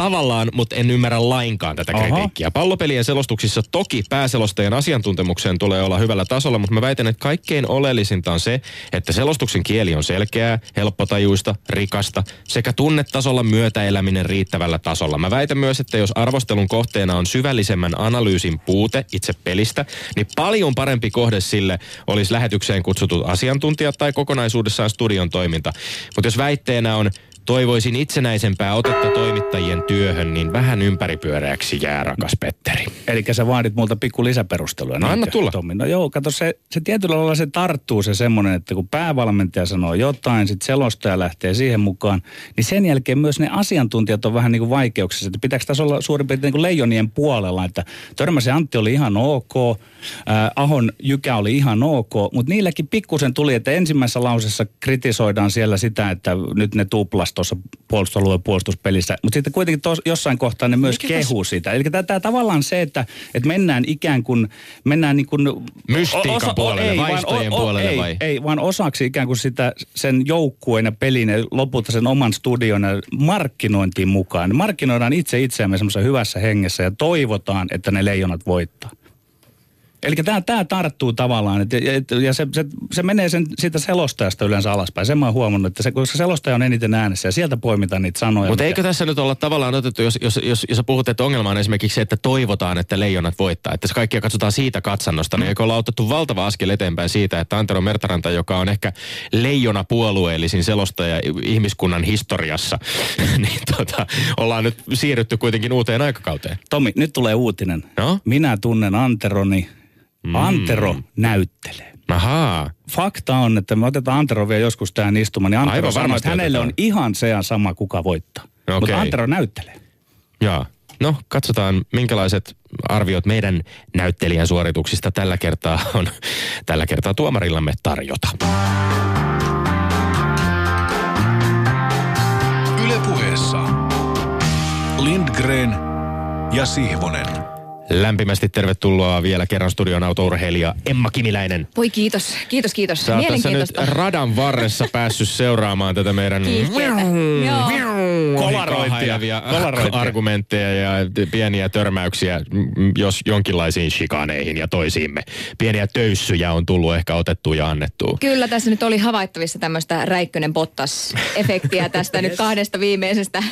[0.03, 2.07] tavallaan, mutta en ymmärrä lainkaan tätä Aha.
[2.07, 2.51] kritiikkiä.
[2.51, 8.31] Pallopelien selostuksissa toki pääselostajan asiantuntemukseen tulee olla hyvällä tasolla, mutta mä väitän, että kaikkein oleellisinta
[8.31, 8.61] on se,
[8.93, 15.17] että selostuksen kieli on selkeää, helppotajuista, rikasta sekä tunnetasolla myötäeläminen riittävällä tasolla.
[15.17, 19.85] Mä väitän myös, että jos arvostelun kohteena on syvällisemmän analyysin puute itse pelistä,
[20.15, 25.73] niin paljon parempi kohde sille olisi lähetykseen kutsutut asiantuntijat tai kokonaisuudessaan studion toiminta.
[26.15, 27.11] Mutta jos väitteenä on
[27.45, 32.85] toivoisin itsenäisempää otetta toimittajien työhön, niin vähän ympäripyöreäksi jää, rakas Petteri.
[33.07, 34.99] Eli sä vaadit multa pikku lisäperusteluja.
[34.99, 35.51] No anna tulla.
[35.51, 35.75] Tommi?
[35.75, 39.93] No joo, kato se, se tietyllä lailla se tarttuu se semmoinen, että kun päävalmentaja sanoo
[39.93, 42.21] jotain, sitten selostaja lähtee siihen mukaan,
[42.57, 45.27] niin sen jälkeen myös ne asiantuntijat on vähän niin kuin vaikeuksissa.
[45.27, 49.17] Että pitääkö tässä olla suurin piirtein niin kuin leijonien puolella, että Törmäsen Antti oli ihan
[49.17, 49.79] ok,
[50.25, 55.77] ää, Ahon Jykä oli ihan ok, mutta niilläkin pikkusen tuli, että ensimmäisessä lausessa kritisoidaan siellä
[55.77, 60.77] sitä, että nyt ne tuplas tuossa puolustusalueen puolustuspelissä, mutta sitten kuitenkin tos, jossain kohtaa ne
[60.77, 61.71] myös Mikä kehuu sitä.
[61.71, 64.49] Eli tämä tavallaan se, että, että mennään ikään kuin,
[64.83, 65.41] mennään niin kuin...
[65.87, 68.17] Mystiikan puolelle, vaistojen puolelle ei, vai?
[68.21, 72.83] Ei, vaan osaksi ikään kuin sitä sen joukkueen ja pelin ja lopulta sen oman studion
[72.83, 74.55] ja markkinointiin mukaan.
[74.55, 78.91] Markkinoidaan itse itseämme semmoisessa hyvässä hengessä ja toivotaan, että ne leijonat voittaa.
[80.03, 84.45] Eli tämä, tämä tarttuu tavallaan, et, et, ja se, se, se menee sen, siitä selostajasta
[84.45, 85.05] yleensä alaspäin.
[85.05, 88.19] Sen mä oon huomannut, että se, koska selostaja on eniten äänessä ja sieltä poimitaan niitä
[88.19, 88.49] sanoja.
[88.49, 91.57] Mutta eikö tässä nyt olla tavallaan otettu, jos, jos, jos, jos puhut, että ongelma on
[91.57, 95.63] esimerkiksi se, että toivotaan, että leijonat voittaa, että se kaikkia katsotaan siitä katsannosta, niin eikö
[95.63, 98.93] olla otettu valtava askel eteenpäin siitä, että Antero Mertaranta, joka on ehkä
[99.31, 102.79] leijona puolueellisin selostaja ihmiskunnan historiassa,
[103.37, 104.07] niin tota,
[104.37, 106.57] ollaan nyt siirrytty kuitenkin uuteen aikakauteen.
[106.69, 107.83] Tomi, nyt tulee uutinen.
[107.97, 108.19] No?
[108.25, 109.69] Minä tunnen Anteroni.
[110.33, 111.93] Antero näyttelee.
[112.07, 112.69] Ahaa.
[112.91, 116.27] Fakta on, että me otetaan Antero vielä joskus tähän istumaan, niin Antero Aivan sanoo, varmasti
[116.27, 116.67] että hänelle otetaan.
[116.67, 118.43] on ihan se ja sama, kuka voittaa.
[118.43, 118.79] Okei.
[118.79, 119.75] Mutta Antero näyttelee.
[120.41, 120.65] Jaa.
[121.01, 122.57] No, katsotaan minkälaiset
[122.89, 123.61] arviot meidän
[123.95, 126.07] näyttelijän suorituksista tällä kertaa on
[126.65, 128.27] tällä kertaa tuomarillamme tarjota.
[132.85, 133.63] Ylepuheessa
[134.97, 135.75] Lindgren
[136.51, 137.48] ja Sihvonen.
[137.89, 141.67] Lämpimästi tervetuloa vielä kerran studion autourheilija Emma Kimiläinen.
[141.77, 143.05] Voi kiitos, kiitos, kiitos.
[143.05, 146.43] Sä oot tässä nyt radan varressa päässyt seuraamaan tätä meidän
[148.35, 149.99] kolarointia, Kolarointia.
[149.99, 150.91] argumentteja ja
[151.31, 155.21] pieniä törmäyksiä, m- jos jonkinlaisiin shikaneihin ja toisiimme.
[155.57, 158.17] Pieniä töyssyjä on tullut ehkä otettua ja annettua.
[158.19, 163.43] Kyllä tässä nyt oli havaittavissa tämmöistä Räikkönen Bottas-efektiä tästä nyt kahdesta viimeisestä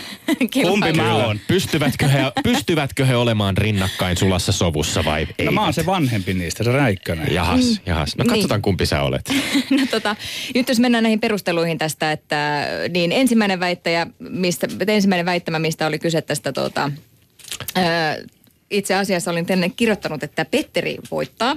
[0.51, 1.03] kilpailusta.
[1.03, 1.39] mä oon?
[1.47, 5.45] Pystyvätkö he, pystyvätkö he olemaan rinnakkain sulassa sovussa vai ei?
[5.45, 7.33] No mä oon se vanhempi niistä, se Räikkönen.
[7.33, 8.17] Jahas, jahas.
[8.17, 8.63] No katsotaan Niin.
[8.63, 9.29] kumpi sä olet.
[9.79, 10.15] No tota,
[10.55, 15.99] nyt jos mennään näihin perusteluihin tästä, että niin ensimmäinen väittäjä, mistä, ensimmäinen väittämä, mistä oli
[15.99, 16.91] kyse tästä tota,
[17.75, 18.17] ää,
[18.71, 21.55] itse asiassa olin tänne kirjoittanut, että Petteri voittaa.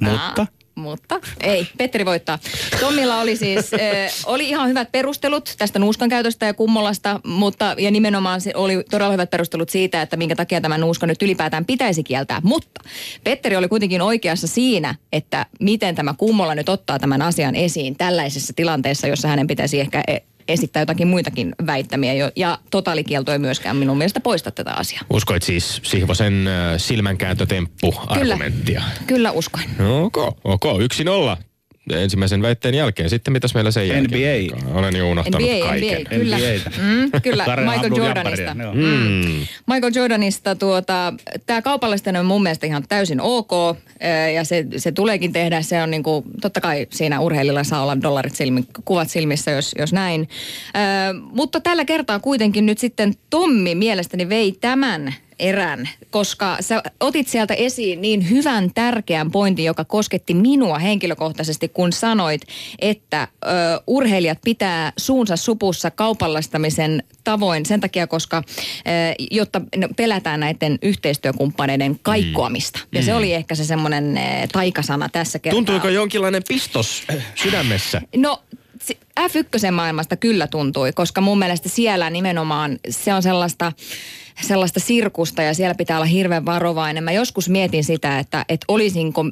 [0.00, 0.42] Mutta?
[0.42, 2.38] Aa, mutta ei, Petteri voittaa.
[2.80, 3.80] Tommilla oli siis, äh,
[4.26, 9.12] oli ihan hyvät perustelut tästä nuuskan käytöstä ja kummolasta, mutta ja nimenomaan se oli todella
[9.12, 12.40] hyvät perustelut siitä, että minkä takia tämä nuuska nyt ylipäätään pitäisi kieltää.
[12.44, 12.80] Mutta
[13.24, 18.52] Petteri oli kuitenkin oikeassa siinä, että miten tämä kummola nyt ottaa tämän asian esiin tällaisessa
[18.56, 22.14] tilanteessa, jossa hänen pitäisi ehkä e- esittää jotakin muitakin väittämiä.
[22.14, 25.02] Jo, ja totaalikielto ei myöskään minun mielestä poista tätä asiaa.
[25.10, 28.82] Uskoit siis Sihvosen äh, silmänkääntötemppu argumenttia?
[29.06, 29.70] Kyllä uskoin.
[29.78, 30.64] No ok, ok.
[30.80, 31.36] Yksi nolla
[31.92, 33.10] ensimmäisen väitteen jälkeen.
[33.10, 34.50] Sitten mitäs meillä sen jälkeen?
[34.50, 34.78] NBA.
[34.78, 36.00] Olen jo unohtanut NBA, kaiken.
[36.00, 36.36] NBA, kyllä.
[36.36, 36.70] NBAtä.
[36.82, 38.56] Mm, kyllä, Michael Jordanista.
[38.62, 38.74] Joo.
[38.74, 39.46] Mm.
[39.66, 41.14] Michael Jordanista tuota,
[41.46, 45.62] tämä kaupallistaminen on mun mielestä ihan täysin ok ö, ja se, se tuleekin tehdä.
[45.62, 49.92] Se on niinku, totta kai siinä urheilijalla saa olla dollarit silmi, kuvat silmissä, jos, jos
[49.92, 50.28] näin.
[50.76, 50.80] Ö,
[51.32, 57.54] mutta tällä kertaa kuitenkin nyt sitten Tommi mielestäni vei tämän erän, koska sä otit sieltä
[57.54, 62.42] esiin niin hyvän tärkeän pointin, joka kosketti minua henkilökohtaisesti, kun sanoit,
[62.78, 63.46] että ö,
[63.86, 68.80] urheilijat pitää suunsa supussa kaupallistamisen tavoin sen takia, koska ö,
[69.30, 72.80] jotta no, pelätään näiden yhteistyökumppaneiden kaikkoamista.
[72.92, 74.20] Ja se oli ehkä se semmoinen
[74.52, 75.56] taikasana tässä kertaa.
[75.56, 77.02] Tuntuiko jonkinlainen pistos
[77.34, 78.02] sydämessä?
[78.16, 78.42] No
[78.86, 83.72] se- F1-maailmasta kyllä tuntui, koska mun mielestä siellä nimenomaan se on sellaista,
[84.42, 87.04] sellaista sirkusta ja siellä pitää olla hirveän varovainen.
[87.04, 89.24] Mä joskus mietin sitä, että, että olisinko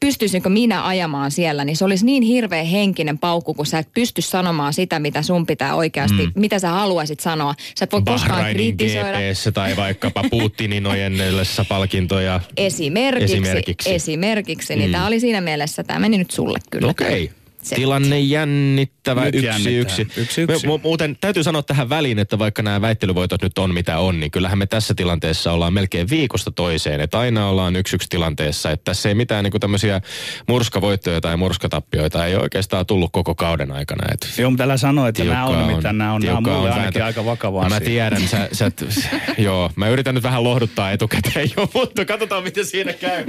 [0.00, 4.22] pystyisinkö minä ajamaan siellä, niin se olisi niin hirveä henkinen paukku, kun sä et pysty
[4.22, 6.32] sanomaan sitä, mitä sun pitää oikeasti, mm.
[6.36, 7.54] mitä sä haluaisit sanoa.
[7.78, 9.18] Sä et voi koskaan Bahrainin kritisoida.
[9.18, 12.40] GPssä tai vaikkapa Putinin ojennellessa palkintoja.
[12.56, 13.94] Esimerkiksi, Esimerkiksi.
[13.94, 16.90] esimerkiksi niin tämä oli siinä mielessä, tämä meni nyt sulle kyllä.
[16.90, 17.20] Okei.
[17.22, 17.41] setit.
[17.70, 19.72] Tilanne jännittävä, Nyt yksi, jännittää.
[19.80, 20.02] yksi.
[20.02, 20.66] Yksi, yksi.
[20.66, 24.20] Me, mu- muuten täytyy sanoa tähän väliin, että vaikka nämä väittelyvoitot nyt on mitä on,
[24.20, 27.00] niin kyllähän me tässä tilanteessa ollaan melkein viikosta toiseen.
[27.00, 30.00] Että aina ollaan yksi yksi tilanteessa, että tässä ei mitään niin tämmöisiä
[30.48, 34.04] murskavoittoja tai murskatappioita ei oikeastaan tullut koko kauden aikana.
[34.12, 36.58] Et Joo, mutta älä sano, että nämä on, tiukkaa nimittäin nämä on, nämä on mulle
[36.58, 38.84] on ainakin aika vakava No Mä tiedän, sä, sä et,
[39.38, 43.24] joo, mä yritän nyt vähän lohduttaa etukäteen jo, mutta katsotaan miten siinä käy.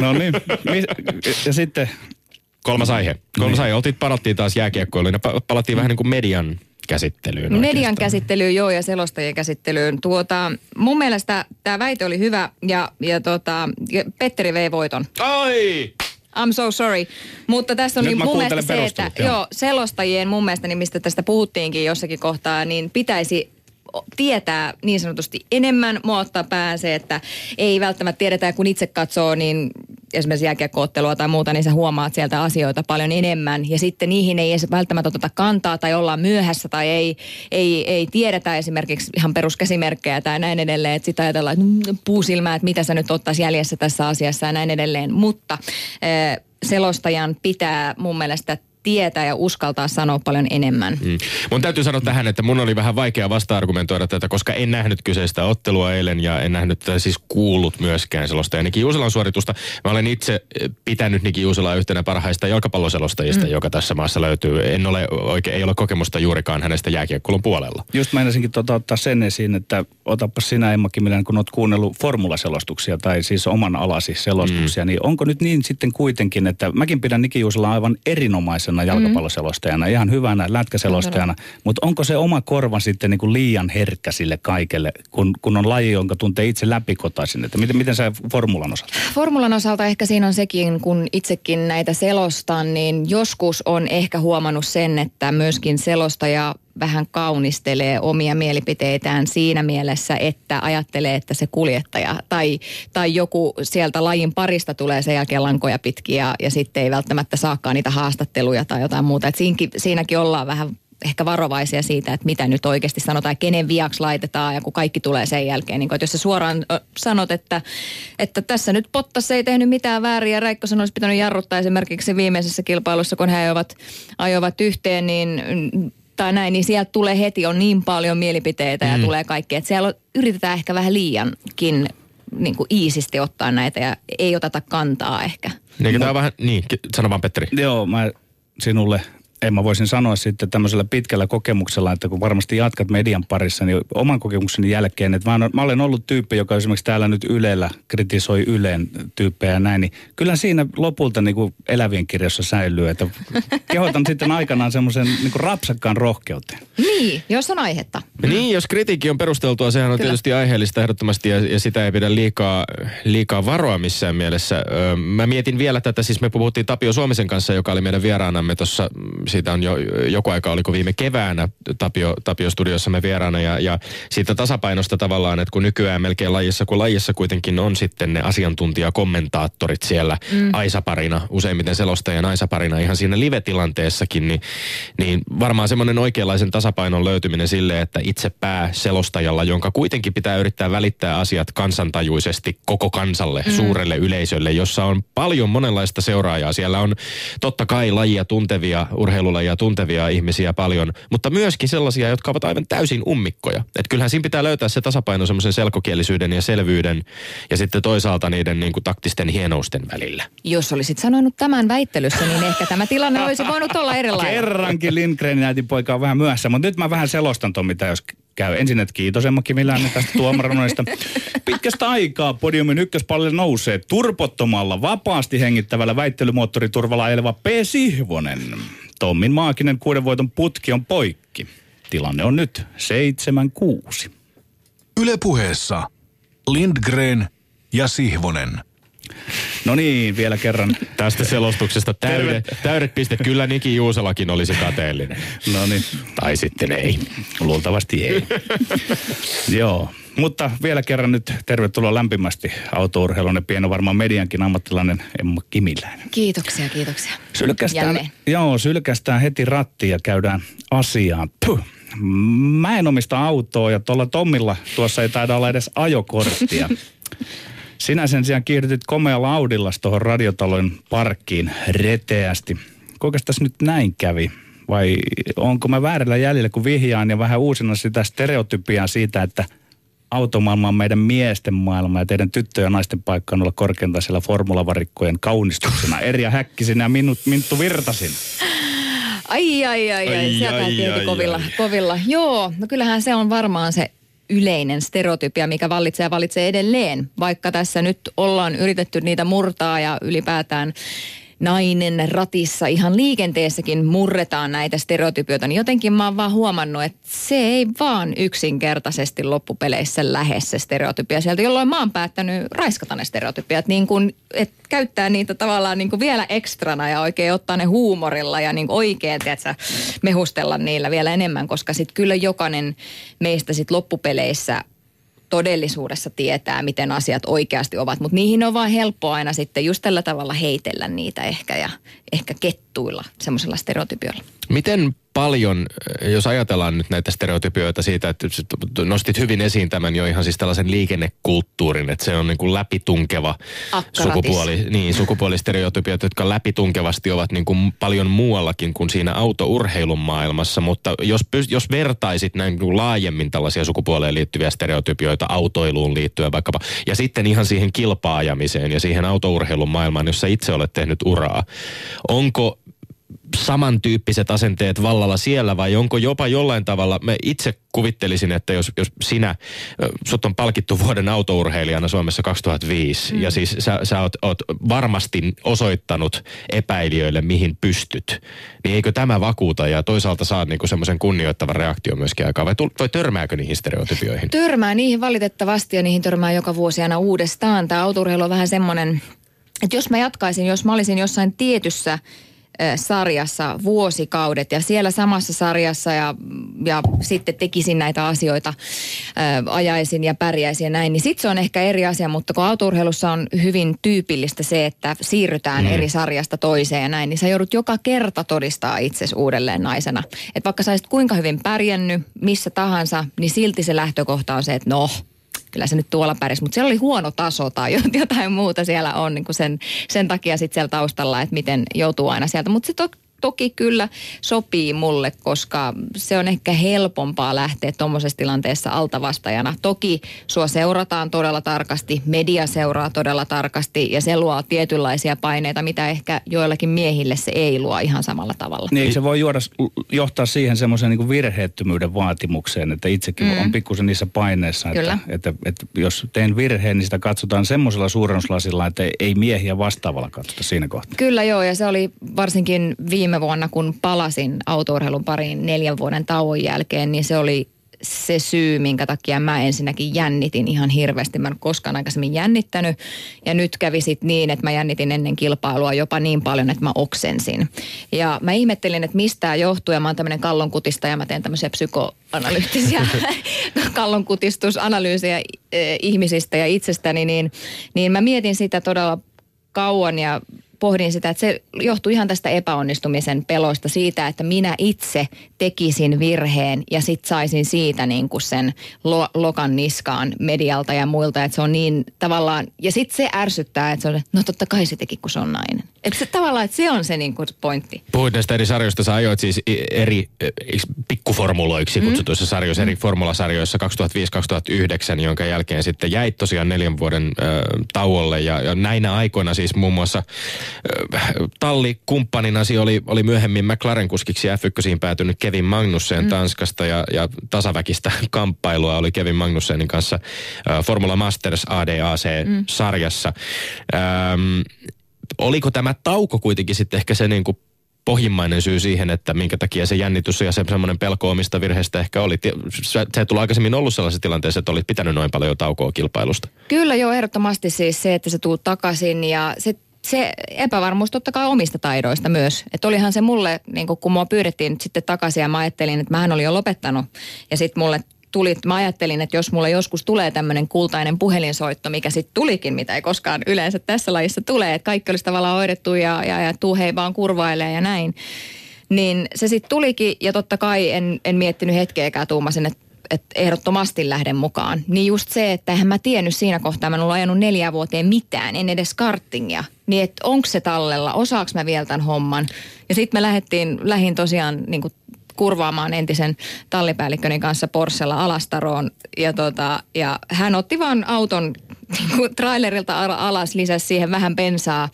[0.00, 0.34] No niin,
[1.46, 1.90] ja sitten
[2.62, 3.14] Kolmas aihe.
[3.38, 3.62] Kolmas Niin.
[3.62, 3.74] aihe.
[3.74, 7.52] Oltiin, palattiin taas jääkiekkoiluun ja pa- palattiin vähän niin kuin median käsittelyyn.
[7.52, 7.94] Median oikeastaan.
[7.96, 10.00] käsittelyyn, joo, ja selostajien käsittelyyn.
[10.00, 15.04] Tuota, mun mielestä tämä väite oli hyvä, ja, ja, tota, ja Petteri vei voiton.
[15.18, 15.92] Ai!
[16.36, 17.06] I'm so sorry.
[17.46, 19.28] Mutta tässä on Nyt niin mun mielestä se, että joo.
[19.28, 23.50] joo, selostajien mun mielestä, niin mistä tästä puhuttiinkin jossakin kohtaa, niin pitäisi
[24.16, 26.00] tietää niin sanotusti enemmän.
[26.04, 27.20] Mua ottaa päähän se, että
[27.58, 29.70] ei välttämättä tiedetä, ja kun itse katsoo, niin
[30.14, 33.70] esimerkiksi jääkiekkoottelua tai muuta, niin sä huomaat sieltä asioita paljon enemmän.
[33.70, 37.16] Ja sitten niihin ei edes välttämättä oteta kantaa tai ollaan myöhässä tai ei,
[37.50, 40.94] ei, ei tiedetä esimerkiksi ihan peruskäsimerkkejä tai näin edelleen.
[40.94, 44.52] Että sitten ajatellaan, että mm, puusilmää, että mitä sä nyt ottaisi jäljessä tässä asiassa ja
[44.52, 45.12] näin edelleen.
[45.12, 45.58] Mutta
[46.02, 50.98] eh, selostajan pitää mun mielestä tietää ja uskaltaa sanoa paljon enemmän.
[51.00, 51.18] Mm.
[51.50, 55.44] Mun täytyy sanoa tähän, että mun oli vähän vaikea vasta-argumentoida tätä, koska en nähnyt kyseistä
[55.44, 58.56] ottelua eilen ja en nähnyt tai siis kuullut myöskään selosta.
[58.56, 59.54] Ja Niki Juuselan suoritusta.
[59.84, 63.52] Mä olen itse eh, pitänyt Niki Juuselaa yhtenä parhaista jalkapalloselostajista, mm.
[63.52, 64.74] joka tässä maassa löytyy.
[64.74, 67.84] En ole oikein, ei ole kokemusta juurikaan hänestä jääkiekkoilun puolella.
[67.92, 72.98] Just meinasinkin tota ottaa sen esiin, että otappa sinä Emma Kimilän, kun olet kuunnellut formulaselostuksia
[72.98, 74.86] tai siis oman alasi selostuksia, mm.
[74.86, 77.96] niin onko nyt niin sitten kuitenkin, että mäkin pidän Niki Juusela aivan
[78.70, 84.12] erinomaisena jalkapalloselostajana, ihan hyvänä lätkäselostajana, mutta onko se oma korva sitten niin kuin liian herkkä
[84.12, 88.72] sille kaikelle, kun, kun on laji, jonka tuntee itse läpikotaisin, että miten, miten sä formulan
[88.72, 88.94] osalta?
[89.14, 94.66] Formulan osalta ehkä siinä on sekin, kun itsekin näitä selostan, niin joskus on ehkä huomannut
[94.66, 102.16] sen, että myöskin selostaja vähän kaunistelee omia mielipiteitään siinä mielessä, että ajattelee, että se kuljettaja
[102.28, 102.58] tai,
[102.92, 107.36] tai joku sieltä lajin parista tulee sen jälkeen lankoja pitkin ja, ja sitten ei välttämättä
[107.36, 109.28] saakaan niitä haastatteluja tai jotain muuta.
[109.28, 114.00] Et siinäkin, siinäkin ollaan vähän ehkä varovaisia siitä, että mitä nyt oikeasti sanotaan kenen viaksi
[114.00, 115.78] laitetaan ja kun kaikki tulee sen jälkeen.
[115.78, 117.62] Niin kun, että jos sä suoraan sanot, että,
[118.18, 122.62] että tässä nyt Pottas ei tehnyt mitään väärin ja Räikkösen olisi pitänyt jarruttaa esimerkiksi viimeisessä
[122.62, 123.74] kilpailussa, kun he ajoivat,
[124.18, 125.42] ajoivat yhteen, niin
[126.20, 129.68] mm, tai näin, niin sieltä tulee heti on niin paljon mielipiteitä ja tulee kaikkea, että
[129.68, 131.86] siellä on, yritetään ehkä vähän liiankin
[132.36, 135.50] niin kuin iisisti ottaa näitä ja ei oteta kantaa ehkä.
[135.78, 136.64] Niin, tämä on vähän, niin,
[136.96, 137.46] sano vaan Petteri.
[137.52, 138.10] Joo, mä
[138.60, 139.00] sinulle,
[139.42, 143.80] en mä voisin sanoa sitten tämmöisellä pitkällä kokemuksella, että kun varmasti jatkat median parissa, niin
[143.94, 147.70] oman kokemukseni jälkeen, että mä, olen- mä olen ollut tyyppi, joka esimerkiksi täällä nyt Ylellä
[147.88, 153.06] kritisoi Yleen tyyppejä ja näin, niin kyllä siinä lopulta niin kuin elävien kirjassa säilyy, että
[153.72, 156.60] kehotan sitten aikanaan semmoisen niin kuin rapsakkaan rohkeuteen.
[156.78, 158.02] Niin, jos on aihetta.
[158.22, 160.08] Niin, jos kritiikki on perusteltua, sehän on Kyllä.
[160.08, 162.64] tietysti aiheellista ehdottomasti ja, ja sitä ei pidä liikaa,
[163.04, 164.56] liikaa varoa missään mielessä.
[164.92, 168.56] Ö, mä mietin vielä tätä, siis me puhuttiin Tapio Suomisen kanssa, joka oli meidän vieraanamme
[168.56, 168.90] tuossa,
[169.30, 169.76] siitä on jo
[170.08, 173.78] joku aika, oliko viime keväänä Tapio, Tapio Studiossamme vieraana ja, ja
[174.10, 179.82] siitä tasapainosta tavallaan, että kun nykyään melkein lajissa, kun lajissa kuitenkin on sitten ne asiantuntijakommentaattorit
[179.82, 180.50] siellä mm.
[180.52, 184.40] aisaparina, useimmiten selostajan aisaparina ihan siinä live-tilanteessakin, niin,
[184.98, 190.70] niin varmaan semmoinen oikeanlaisen tasapainon löytyminen sille, että itse pää selostajalla, jonka kuitenkin pitää yrittää
[190.70, 193.52] välittää asiat kansantajuisesti koko kansalle, mm.
[193.52, 196.52] suurelle yleisölle, jossa on paljon monenlaista seuraajaa.
[196.52, 196.94] Siellä on
[197.40, 198.86] totta kai lajia tuntevia,
[199.20, 203.64] urheilulajia tuntevia ihmisiä paljon, mutta myöskin sellaisia, jotka ovat aivan täysin ummikkoja.
[203.78, 207.02] Et kyllähän siinä pitää löytää se tasapaino semmoisen selkokielisyyden ja selvyyden
[207.50, 210.24] ja sitten toisaalta niiden niin kuin taktisten hienousten välillä.
[210.44, 214.34] Jos olisit sanonut tämän väittelyssä, niin ehkä tämä tilanne olisi voinut olla erilainen.
[214.34, 218.02] Kerrankin Lindgrenin äitin poika on vähän myöhässä, mutta nyt mä vähän selostan ton, mitä jos
[218.34, 218.56] käy.
[218.58, 220.84] Ensin, että kiitos Emma Kimiläinen tästä tuomaroinnista.
[221.44, 227.46] Pitkästä aikaa podiumin ykköspallille nousee turpottomalla, vapaasti hengittävällä väittelymoottoriturvalla ajeleva P.
[227.62, 228.40] Sihvonen.
[229.00, 231.46] Tommin maaginen kuuden voiton putki on poikki.
[231.90, 232.66] Tilanne on nyt
[234.06, 234.10] 7-6.
[235.00, 235.90] Yle puheessa
[236.48, 237.28] Lindgren
[237.72, 238.60] ja Sihvonen.
[239.64, 240.76] No niin, vielä kerran.
[240.96, 243.20] Tästä selostuksesta täydet, täydet pistet.
[243.24, 245.16] Kyllä Niki Juuselakin olisi kateellinen.
[245.52, 245.84] No niin,
[246.20, 246.98] Tai sitten ei.
[247.40, 248.26] luultavasti ei.
[249.58, 256.08] Joo, mutta vielä kerran nyt tervetuloa lämpimästi autourheilun ja pieno varmaan mediankin ammattilainen Emma Kimiläinen.
[256.10, 257.12] Kiitoksia, kiitoksia.
[257.32, 258.12] Sylkästään, Jälleen.
[258.26, 261.30] joo, sylkästään heti rattiin ja käydään asiaan.
[261.46, 261.60] Puh.
[262.60, 266.68] Mä en omista autoa ja tuolla Tommilla tuossa ei taida olla edes ajokorttia.
[267.78, 272.56] Sinä sen sijaan kiihdytit komealla Audilla tuohon radiotalon parkkiin reteästi.
[272.98, 274.30] kuinka tässä nyt näin kävi?
[274.68, 274.96] Vai
[275.36, 279.44] onko mä väärällä jäljellä, kun vihjaan ja vähän uusina sitä stereotypiaa siitä, että
[280.10, 284.20] automaailma on meidän miesten maailma ja teidän tyttöjen ja naisten paikka on olla korkeintaan siellä
[284.20, 286.00] formulavarikkojen kaunistuksena.
[286.00, 288.10] Erja Häkkisin ja Minut, Minttu Virtasin.
[289.28, 291.42] Ai, ai, ai, ai, Ai, sieltä ai, kovilla, ai.
[291.56, 291.98] kovilla.
[292.06, 293.90] Joo, no kyllähän se on varmaan se
[294.30, 297.10] yleinen stereotypia, mikä vallitsee ja vallitsee edelleen.
[297.20, 300.72] Vaikka tässä nyt ollaan yritetty niitä murtaa ja ylipäätään
[301.40, 307.34] nainen ratissa ihan liikenteessäkin murretaan näitä stereotypioita, niin jotenkin mä oon vaan huomannut, että se
[307.34, 313.68] ei vaan yksinkertaisesti loppupeleissä lähde se stereotypia sieltä, jolloin mä oon päättänyt raiskata ne stereotypiat,
[313.68, 318.40] niin kun, että käyttää niitä tavallaan niin kuin vielä ekstrana ja oikein ottaa ne huumorilla
[318.40, 319.54] ja niin kuin oikein, tiedätkö,
[320.02, 322.76] mehustella niillä vielä enemmän, koska sitten kyllä jokainen
[323.18, 324.64] meistä sitten loppupeleissä
[325.30, 328.00] todellisuudessa tietää, miten asiat oikeasti ovat.
[328.00, 331.70] Mutta niihin on vaan helppo aina sitten just tällä tavalla heitellä niitä ehkä ja
[332.12, 334.20] ehkä kettuilla semmoisella stereotypiolla.
[334.48, 335.66] Miten paljon,
[336.02, 338.28] jos ajatellaan nyt näitä stereotypioita siitä, että
[338.84, 343.34] nostit hyvin esiin tämän jo ihan siis tällaisen liikennekulttuurin, että se on niin kuin läpitunkeva
[343.72, 344.02] Akkaratis.
[344.02, 350.94] sukupuoli, niin, sukupuolistereotypiat, jotka läpitunkevasti ovat niin kuin paljon muuallakin kuin siinä autourheilun maailmassa, mutta
[351.02, 356.96] jos, jos vertaisit näin niin kuin laajemmin tällaisia sukupuoleen liittyviä stereotypioita autoiluun liittyen vaikkapa, ja
[356.96, 361.44] sitten ihan siihen kilpaajamiseen ja siihen autourheilun maailmaan, jossa itse olet tehnyt uraa,
[362.08, 362.59] onko
[363.36, 368.92] samantyyppiset asenteet vallalla siellä vai onko jopa jollain tavalla, mä itse kuvittelisin, että jos, jos
[369.02, 369.34] sinä,
[370.08, 373.22] sut on palkittu vuoden autourheilijana Suomessa 2005 mm.
[373.22, 374.38] ja siis sä, sä oot, oot
[374.68, 378.20] varmasti osoittanut epäilijöille mihin pystyt,
[378.64, 382.88] niin eikö tämä vakuuta ja toisaalta saa niinku semmoisen kunnioittavan reaktion myöskin aikaa vai, vai
[382.88, 384.30] törmääkö niihin stereotypioihin?
[384.30, 387.68] Törmää niihin valitettavasti ja niihin törmää joka vuosi aina uudestaan.
[387.68, 389.02] Tämä autourheilu on vähän semmoinen,
[389.62, 391.98] että jos mä jatkaisin, jos mä olisin jossain tietyssä
[392.76, 396.14] sarjassa vuosikaudet ja siellä samassa sarjassa ja,
[396.64, 398.54] ja sitten tekisin näitä asioita,
[399.46, 402.44] ö, ajaisin ja pärjäisin ja näin, niin sitten se on ehkä eri asia, mutta kun
[402.44, 405.70] autourheilussa on hyvin tyypillistä se, että siirrytään mm.
[405.70, 410.02] eri sarjasta toiseen ja näin, niin sä joudut joka kerta todistaa itsesi uudelleen naisena.
[410.34, 414.54] Että vaikka sä olisit kuinka hyvin pärjännyt missä tahansa, niin silti se lähtökohta on se,
[414.54, 414.88] että no,
[415.50, 419.14] kyllä se nyt tuolla pärjäsi, mutta siellä oli huono taso tai jotain muuta siellä on
[419.14, 419.58] niin kuin sen,
[419.88, 422.50] sen takia sitten siellä taustalla, että miten joutuu aina sieltä.
[422.50, 422.88] Mutta se to,
[423.20, 423.88] toki kyllä
[424.20, 429.54] sopii mulle, koska se on ehkä helpompaa lähteä tuommoisessa tilanteessa altavastajana.
[429.62, 435.88] Toki sua seurataan todella tarkasti, media seuraa todella tarkasti ja se luo tietynlaisia paineita, mitä
[435.88, 438.68] ehkä joillakin miehille se ei luo ihan samalla tavalla.
[438.70, 439.38] Niin se voi juoda,
[439.92, 443.40] johtaa siihen semmoisen niin virheettömyyden vaatimukseen, että itsekin mm.
[443.40, 444.98] on pikkusen niissä paineissa, että, Kyllä.
[445.08, 449.58] että, että, että jos teen virheen, niin sitä katsotaan semmoisella suurennuslasilla, että ei- ei miehiä
[449.58, 450.94] vastaavalla katsota siinä kohtaa.
[450.96, 456.42] Kyllä joo, ja se oli varsinkin viime vuonna, kun palasin autourheilun pariin neljän vuoden tauon
[456.42, 457.48] jälkeen, niin se oli
[457.82, 461.18] se syy, minkä takia mä ensinnäkin jännitin ihan hirveästi.
[461.18, 462.78] Mä en koskaan aikaisemmin jännittänyt.
[463.26, 466.72] Ja nyt kävi sit niin, että mä jännitin ennen kilpailua jopa niin paljon, että mä
[466.74, 467.48] oksensin.
[467.92, 469.72] Ja mä ihmettelin, että mistä tämä johtuu.
[469.72, 472.86] Ja mä oon tämmöinen kallonkutista ja mä teen tämmöisiä psykoanalyyttisiä
[473.74, 475.20] kallonkutistusanalyysiä
[475.52, 477.04] eh, ihmisistä ja itsestäni.
[477.04, 477.32] Niin,
[477.74, 478.98] niin mä mietin sitä todella
[479.52, 480.20] kauan ja
[480.60, 486.62] pohdin sitä, että se johtui ihan tästä epäonnistumisen pelosta siitä, että minä itse tekisin virheen
[486.70, 491.42] ja sit saisin siitä niin kuin sen lo- lokan niskaan medialta ja muilta, että se
[491.42, 494.96] on niin tavallaan, ja sitten se ärsyttää, että se on, no totta kai se teki,
[494.96, 495.64] kun se on nainen.
[495.84, 497.82] Että se tavallaan, että se on se niin kuin pointti.
[497.92, 500.32] Puhuit näistä eri sarjoista, sä ajoit siis eri eh,
[500.88, 503.58] pikkuformuloiksi kutsutuissa sarjoissa, eri formulasarjoissa
[504.96, 507.28] 2005-2009, jonka jälkeen sitten jäit tosiaan neljän vuoden äh,
[507.72, 510.02] tauolle ja, ja näinä aikoina siis muun muassa
[511.40, 516.08] tallikumppaninasi oli, oli myöhemmin McLaren-kuskiksi F1 päätynyt Kevin Magnussen mm.
[516.08, 519.98] Tanskasta ja, ja tasaväkistä kamppailua oli Kevin Magnussenin kanssa
[520.50, 523.12] äh, Formula Masters ADAC-sarjassa.
[523.74, 524.40] Ähm,
[525.18, 527.38] oliko tämä tauko kuitenkin sitten ehkä se niin kuin
[527.84, 532.02] pohjimmainen syy siihen, että minkä takia se jännitys ja se semmoinen pelko omista virheistä ehkä
[532.02, 532.18] oli.
[532.18, 532.32] Ti-
[532.62, 536.28] Sä, sä et aikaisemmin ollut sellaisessa tilanteessa, että olit pitänyt noin paljon taukoa kilpailusta.
[536.48, 541.26] Kyllä joo, ehdottomasti siis se, että sä tuut takaisin ja se, se epävarmuus totta kai
[541.26, 542.44] omista taidoista myös.
[542.52, 545.94] Että olihan se mulle, niin kun mua pyydettiin nyt sitten takaisin ja mä ajattelin, että
[545.94, 546.84] mähän olin jo lopettanut.
[547.30, 547.80] Ja sitten mulle
[548.12, 552.74] tuli, mä ajattelin, että jos mulla joskus tulee tämmöinen kultainen puhelinsoitto, mikä sitten tulikin, mitä
[552.74, 556.56] ei koskaan yleensä tässä lajissa tule, että kaikki olisi tavallaan hoidettu ja, ja, ja tuu
[556.56, 557.94] hei vaan kurvailee ja näin.
[558.68, 563.88] Niin se sitten tulikin ja totta kai en, en miettinyt hetkeäkään tuumasin, että että ehdottomasti
[563.88, 564.64] lähden mukaan.
[564.68, 567.86] Niin just se, että eihän mä tiennyt siinä kohtaa, mä en ollut ajanut neljä vuoteen
[567.86, 569.44] mitään, en edes karttingia.
[569.66, 572.26] Niin että onko se tallella, osaaks mä vielä tämän homman.
[572.68, 574.72] Ja sitten me lähdettiin, lähin tosiaan niin kuin
[575.16, 576.16] kurvaamaan entisen
[576.50, 578.70] tallipäällikköni kanssa Porschella Alastaroon.
[578.98, 581.32] Ja, tota, ja hän otti vaan auton
[581.96, 584.68] niin trailerilta alas, lisäsi siihen vähän bensaa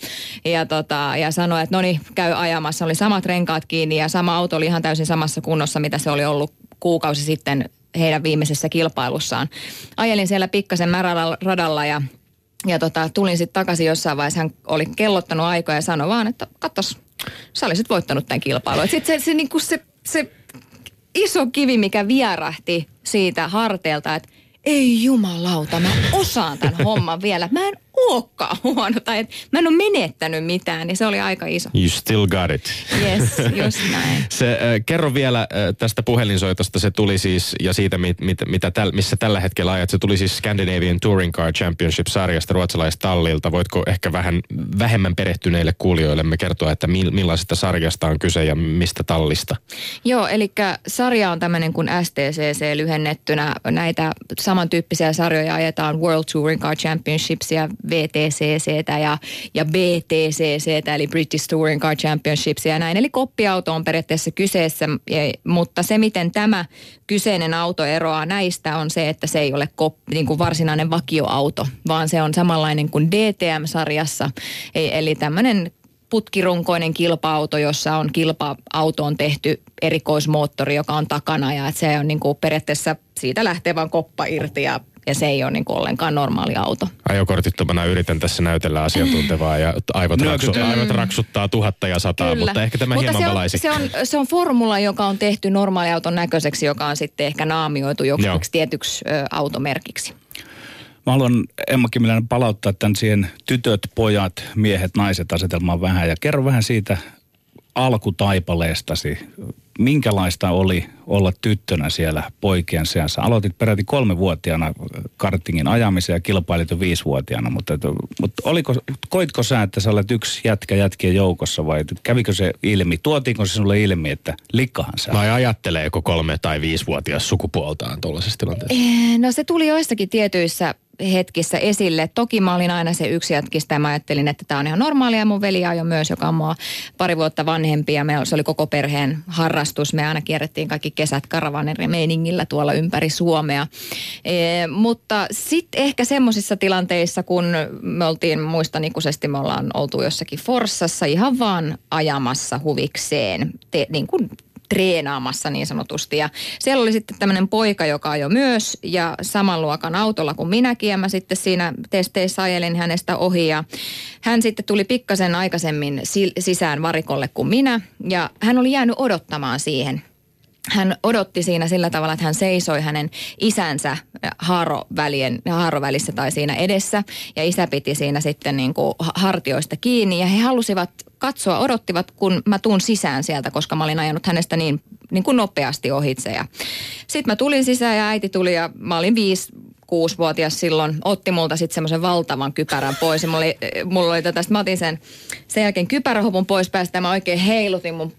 [0.45, 2.85] ja, tota, ja sanoi, että no niin, käy ajamassa.
[2.85, 6.25] Oli samat renkaat kiinni ja sama auto oli ihan täysin samassa kunnossa, mitä se oli
[6.25, 9.49] ollut kuukausi sitten heidän viimeisessä kilpailussaan.
[9.97, 10.91] Ajelin siellä pikkasen
[11.43, 12.03] radalla ja
[12.67, 16.47] ja tota, tulin sitten takaisin jossain vaiheessa, hän oli kellottanut aikoja ja sanoi vaan, että
[16.59, 16.99] katsos,
[17.53, 18.89] sä olisit voittanut tämän kilpailun.
[18.89, 20.31] Sitten se, se, niin se, se
[21.15, 24.29] iso kivi, mikä vierähti siitä harteelta, että
[24.65, 27.49] ei jumalauta, mä osaan tämän homman vielä.
[27.53, 31.47] Mä en olekaan huono tai että mä en ole menettänyt mitään, niin se oli aika
[31.47, 31.71] iso.
[31.75, 32.73] You still got it.
[33.03, 33.23] Yes,
[33.65, 34.25] just näin.
[34.29, 35.47] se, äh, kerro vielä äh,
[35.79, 39.91] tästä puhelinsoitosta, se tuli siis, ja siitä mit, mit, mitä täl, missä tällä hetkellä ajat,
[39.91, 43.53] se tuli siis Scandinavian Touring Car Championship-sarjasta ruotsalaistallilta.
[43.53, 44.41] Voitko ehkä vähän
[44.79, 49.57] vähemmän perehtyneille kuulijoillemme kertoa, että mi, millaisesta sarjasta on kyse ja mistä tallista?
[50.05, 50.53] Joo, eli
[50.87, 53.55] sarja on tämmöinen kuin STCC lyhennettynä.
[53.71, 57.53] Näitä samantyyppisiä sarjoja ajetaan World Touring Car Championships
[57.91, 58.67] VTCC
[59.01, 59.19] ja,
[59.55, 62.97] ja BTCC, eli British Touring Car Championships ja näin.
[62.97, 64.87] Eli koppiauto on periaatteessa kyseessä,
[65.45, 66.65] mutta se miten tämä
[67.07, 71.67] kyseinen auto eroaa näistä on se, että se ei ole kop, niin kuin varsinainen vakioauto,
[71.89, 74.31] vaan se on samanlainen kuin DTM-sarjassa,
[74.75, 75.71] eli tämmöinen
[76.11, 82.21] putkirunkoinen kilpa-auto, jossa on kilpa-autoon tehty erikoismoottori, joka on takana ja että se on niin
[82.21, 86.15] kuin periaatteessa siitä lähtee vaan koppa irti ja ja se ei ole niin kuin ollenkaan
[86.15, 86.89] normaali auto.
[87.09, 92.47] Ajokortittomana yritän tässä näytellä asiantuntevaa ja aivot, raksu, aivot raksuttaa tuhatta ja sataa, Kyllä.
[92.47, 93.59] mutta ehkä tämä mutta hieman se on, valaisi.
[93.59, 98.05] Se on, se on formula, joka on tehty normaaliauton näköiseksi, joka on sitten ehkä naamioitu
[98.05, 100.15] joksi tietyksi ö, automerkiksi.
[101.07, 106.45] Mä haluan Emma Kimiläinen palauttaa tämän siihen tytöt, pojat, miehet, naiset asetelmaan vähän ja kerro
[106.45, 106.97] vähän siitä
[107.75, 109.19] alkutaipaleestasi
[109.79, 113.23] minkälaista oli olla tyttönä siellä poikien seassa?
[113.23, 114.73] Aloitit peräti kolmevuotiaana
[115.17, 117.79] kartingin ajamisen ja kilpailit jo viisivuotiaana, mutta,
[118.21, 118.75] mutta oliko,
[119.09, 122.99] koitko sä, että sä olet yksi jätkä jätkien joukossa vai kävikö se ilmi?
[123.03, 125.13] Tuotiinko se sinulle ilmi, että likkahan sä?
[125.13, 128.75] Vai ajatteleeko kolme- tai viisivuotias sukupuoltaan tuollaisessa tilanteessa?
[129.19, 130.75] No se tuli joissakin tietyissä
[131.13, 132.11] hetkissä esille.
[132.15, 135.25] Toki mä olin aina se yksi jätkistä ja mä ajattelin, että tämä on ihan normaalia.
[135.25, 136.55] Mun veli jo myös, joka on mua
[136.99, 139.95] pari vuotta vanhempi ja me, se oli koko perheen harrastus.
[139.95, 143.67] Me aina kierrettiin kaikki kesät karavanen meiningillä tuolla ympäri Suomea.
[144.25, 147.45] E, mutta sitten ehkä semmoisissa tilanteissa, kun
[147.83, 153.51] me oltiin, muistan ikuisesti, me ollaan oltu jossakin Forssassa ihan vaan ajamassa huvikseen.
[153.71, 154.31] Te, niin kuin
[154.69, 156.17] treenaamassa niin sanotusti.
[156.17, 160.89] Ja siellä oli sitten tämmöinen poika, joka ajoi myös ja saman luokan autolla kuin minäkin.
[160.89, 163.65] Ja mä sitten siinä testeissä ajelin hänestä ohi ja
[164.21, 166.01] hän sitten tuli pikkasen aikaisemmin
[166.39, 167.81] sisään varikolle kuin minä.
[168.09, 170.03] Ja hän oli jäänyt odottamaan siihen
[170.71, 173.11] hän odotti siinä sillä tavalla, että hän seisoi hänen
[173.41, 173.97] isänsä
[174.39, 177.03] haarovälien, haarovälissä tai siinä edessä.
[177.37, 182.43] Ja isä piti siinä sitten niin kuin hartioista kiinni ja he halusivat katsoa, odottivat kun
[182.47, 186.41] mä tuun sisään sieltä, koska mä olin ajanut hänestä niin, niin kuin nopeasti ohitse.
[187.07, 189.53] Sitten mä tulin sisään ja äiti tuli ja mä olin viisi
[189.87, 193.23] kuusivuotias silloin, otti multa sitten semmoisen valtavan kypärän pois.
[193.23, 194.99] Ja mulla oli, mulla oli tätä, mä otin sen,
[195.49, 198.13] sen jälkeen kypärähopun pois päästä ja mä oikein heilutin mun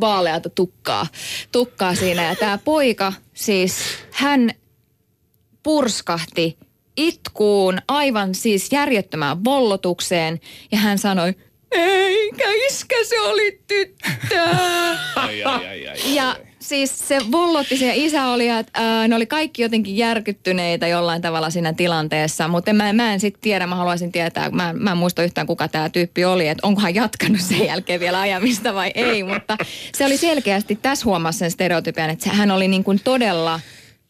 [0.00, 1.06] vaaleata tukkaa,
[1.52, 2.24] tukkaa siinä.
[2.24, 3.74] Ja tämä poika siis,
[4.10, 4.50] hän
[5.62, 6.58] purskahti
[6.96, 10.40] itkuun aivan siis järjettömään vollotukseen
[10.72, 11.34] ja hän sanoi,
[11.70, 14.42] eikä iskä se oli tyttö.
[15.16, 16.36] ai, ai, ai, ai, ja
[16.68, 21.50] siis se vollotti se isä oli, että ää, ne oli kaikki jotenkin järkyttyneitä jollain tavalla
[21.50, 22.48] siinä tilanteessa.
[22.48, 25.68] Mutta mä, mä en sitten tiedä, mä haluaisin tietää, mä, mä en muista yhtään kuka
[25.68, 29.22] tämä tyyppi oli, että onkohan jatkanut sen jälkeen vielä ajamista vai ei.
[29.22, 29.56] Mutta
[29.94, 33.60] se oli selkeästi, tässä huomassa sen stereotypian, että hän oli niin kuin todella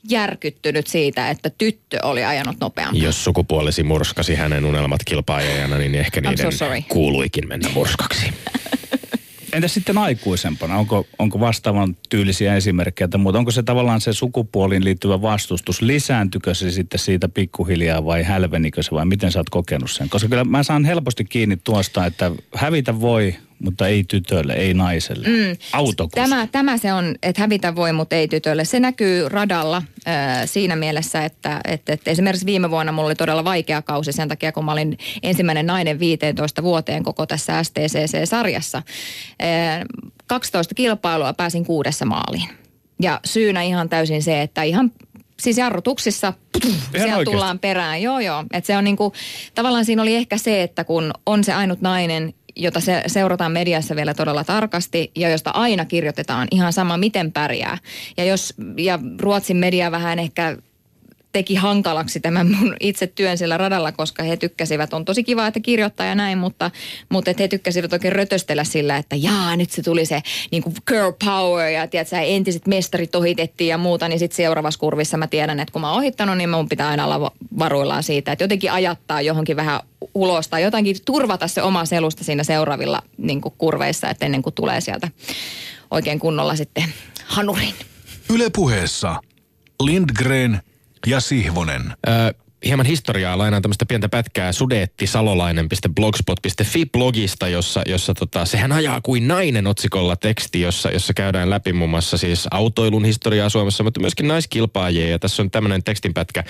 [0.09, 3.03] järkyttynyt siitä, että tyttö oli ajanut nopeammin.
[3.03, 8.27] Jos sukupuolesi murskasi hänen unelmat kilpaajana, niin ehkä niiden so kuuluikin mennä murskaksi.
[9.55, 10.77] Entä sitten aikuisempana?
[10.77, 13.39] Onko, onko vastaavan tyylisiä esimerkkejä tai muuta?
[13.39, 15.83] Onko se tavallaan se sukupuoliin liittyvä vastustus?
[15.83, 20.09] Lisääntykö se sitten siitä pikkuhiljaa vai hälvenikö se vai miten sä oot kokenut sen?
[20.09, 25.29] Koska kyllä mä saan helposti kiinni tuosta, että hävitä voi, mutta ei tytölle, ei naiselle.
[25.29, 25.57] Mm.
[26.15, 28.65] Tämä, tämä se on, että hävitä voi, mutta ei tytölle.
[28.65, 33.45] Se näkyy radalla äh, siinä mielessä, että, että, että esimerkiksi viime vuonna mulla oli todella
[33.45, 38.83] vaikea kausi sen takia, kun mä olin ensimmäinen nainen 15 vuoteen koko tässä STCC-sarjassa.
[39.43, 39.81] Äh,
[40.27, 42.49] 12 kilpailua pääsin kuudessa maaliin.
[43.03, 44.93] Ja syynä ihan täysin se, että ihan
[45.41, 46.33] siis jarrutuksissa
[46.63, 47.25] siellä oikeasti?
[47.25, 48.03] tullaan perään.
[48.03, 48.45] Joo, joo.
[48.53, 49.13] Et se on niinku,
[49.55, 53.97] tavallaan siinä oli ehkä se, että kun on se ainut nainen, jota se seurataan mediassa
[53.97, 57.79] vielä todella tarkasti ja josta aina kirjoitetaan ihan sama, miten pärjää.
[58.17, 60.57] Ja, jos, ja Ruotsin media vähän ehkä
[61.35, 65.61] teki hankalaksi tämän mun itse työn siellä radalla, koska he tykkäsivät, on tosi kiva, että
[65.61, 66.71] kirjoittaa ja näin, mutta,
[67.09, 70.75] mutta että he tykkäsivät oikein rötöstellä sillä, että jaa, nyt se tuli se niin kuin
[70.87, 75.61] girl power ja tiedätkö, entiset mestarit ohitettiin ja muuta, niin sitten seuraavassa kurvissa mä tiedän,
[75.61, 78.73] että kun mä oon ohittanut, niin mun pitää aina olla va- varuillaan siitä, että jotenkin
[78.73, 79.81] ajattaa johonkin vähän
[80.15, 84.55] ulos tai jotenkin turvata se oma selusta siinä seuraavilla niin kuin kurveissa, että ennen kuin
[84.55, 85.09] tulee sieltä
[85.91, 86.85] oikein kunnolla sitten
[87.25, 87.75] hanurin.
[88.31, 89.21] Yle puheessa
[89.83, 90.61] Lindgren
[91.07, 91.95] ja Sihvonen.
[92.09, 92.31] Öö,
[92.65, 99.67] hieman historiaa, lainaan tämmöistä pientä pätkää sudeettisalolainen.blogspot.fi blogista, jossa, jossa tota, sehän ajaa kuin nainen
[99.67, 105.09] otsikolla teksti, jossa, jossa käydään läpi muun muassa siis autoilun historiaa Suomessa, mutta myöskin naiskilpaajia.
[105.09, 106.45] Ja tässä on tämmöinen tekstinpätkä.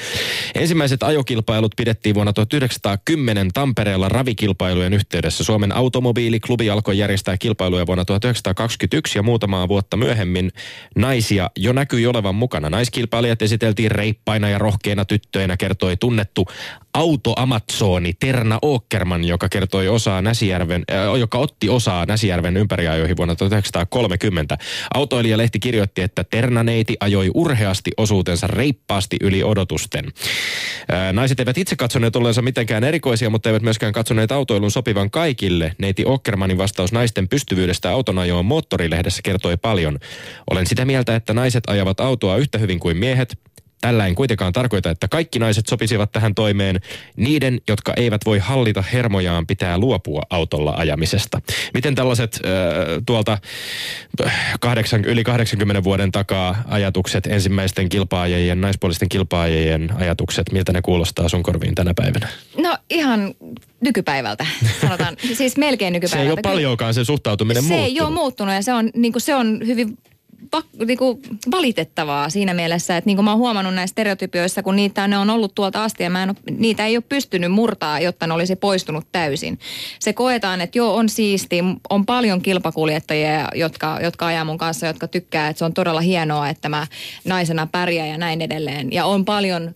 [0.55, 5.45] Ensimmäiset ajokilpailut pidettiin vuonna 1910 Tampereella ravikilpailujen yhteydessä.
[5.45, 10.51] Suomen automobiiliklubi alkoi järjestää kilpailuja vuonna 1921 ja muutamaa vuotta myöhemmin
[10.97, 12.71] naisia jo näkyi olevan mukana.
[12.71, 16.47] Naiskilpailijat esiteltiin reippaina ja rohkeina tyttöinä, kertoi tunnettu
[16.95, 24.59] autoamazoni Terna Åkerman, joka kertoi osaa Näsijärven, äh, joka otti osaa Näsijärven ympäriajoihin vuonna 1930.
[24.95, 30.05] Autoilijalehti kirjoitti, että Ternaneiti ajoi urheasti osuutensa reippaasti yli odotusten.
[30.93, 35.73] Äh, naiset eivät itse katsoneet olleensa mitenkään erikoisia, mutta eivät myöskään katsoneet autoilun sopivan kaikille.
[35.79, 39.99] Neiti Åkermanin vastaus naisten pystyvyydestä autonajoon moottorilehdessä kertoi paljon.
[40.51, 43.39] Olen sitä mieltä, että naiset ajavat autoa yhtä hyvin kuin miehet,
[43.85, 46.81] Tällä en kuitenkaan tarkoita, että kaikki naiset sopisivat tähän toimeen.
[47.17, 51.41] Niiden, jotka eivät voi hallita hermojaan, pitää luopua autolla ajamisesta.
[51.75, 52.51] Miten tällaiset äh,
[53.07, 53.39] tuolta
[54.25, 61.29] äh, kahdeksan, yli 80 vuoden takaa ajatukset, ensimmäisten kilpaajien, naispuolisten kilpaajien ajatukset, miltä ne kuulostaa
[61.29, 62.29] sun korviin tänä päivänä?
[62.59, 63.35] No ihan
[63.81, 64.47] nykypäivältä,
[64.81, 65.17] sanotaan.
[65.39, 66.27] siis melkein Se nykypäivältä.
[66.27, 67.91] ei ole paljonkaan se suhtautuminen se muuttunut.
[67.91, 69.99] ei ole muuttunut ja se on, niin se on hyvin
[70.55, 74.77] pak, niin kuin valitettavaa siinä mielessä, että niin kuin mä oon huomannut näissä stereotypioissa, kun
[74.77, 78.27] niitä ne on ollut tuolta asti ja mä en niitä ei ole pystynyt murtaa, jotta
[78.27, 79.59] ne olisi poistunut täysin.
[79.99, 85.09] Se koetaan, että joo on siisti, on paljon kilpakuljettajia, jotka, jotka ajaa mun kanssa, jotka
[85.09, 86.87] tykkää, että se on todella hienoa, että mä
[87.25, 88.93] naisena pärjään ja näin edelleen.
[88.93, 89.75] Ja on paljon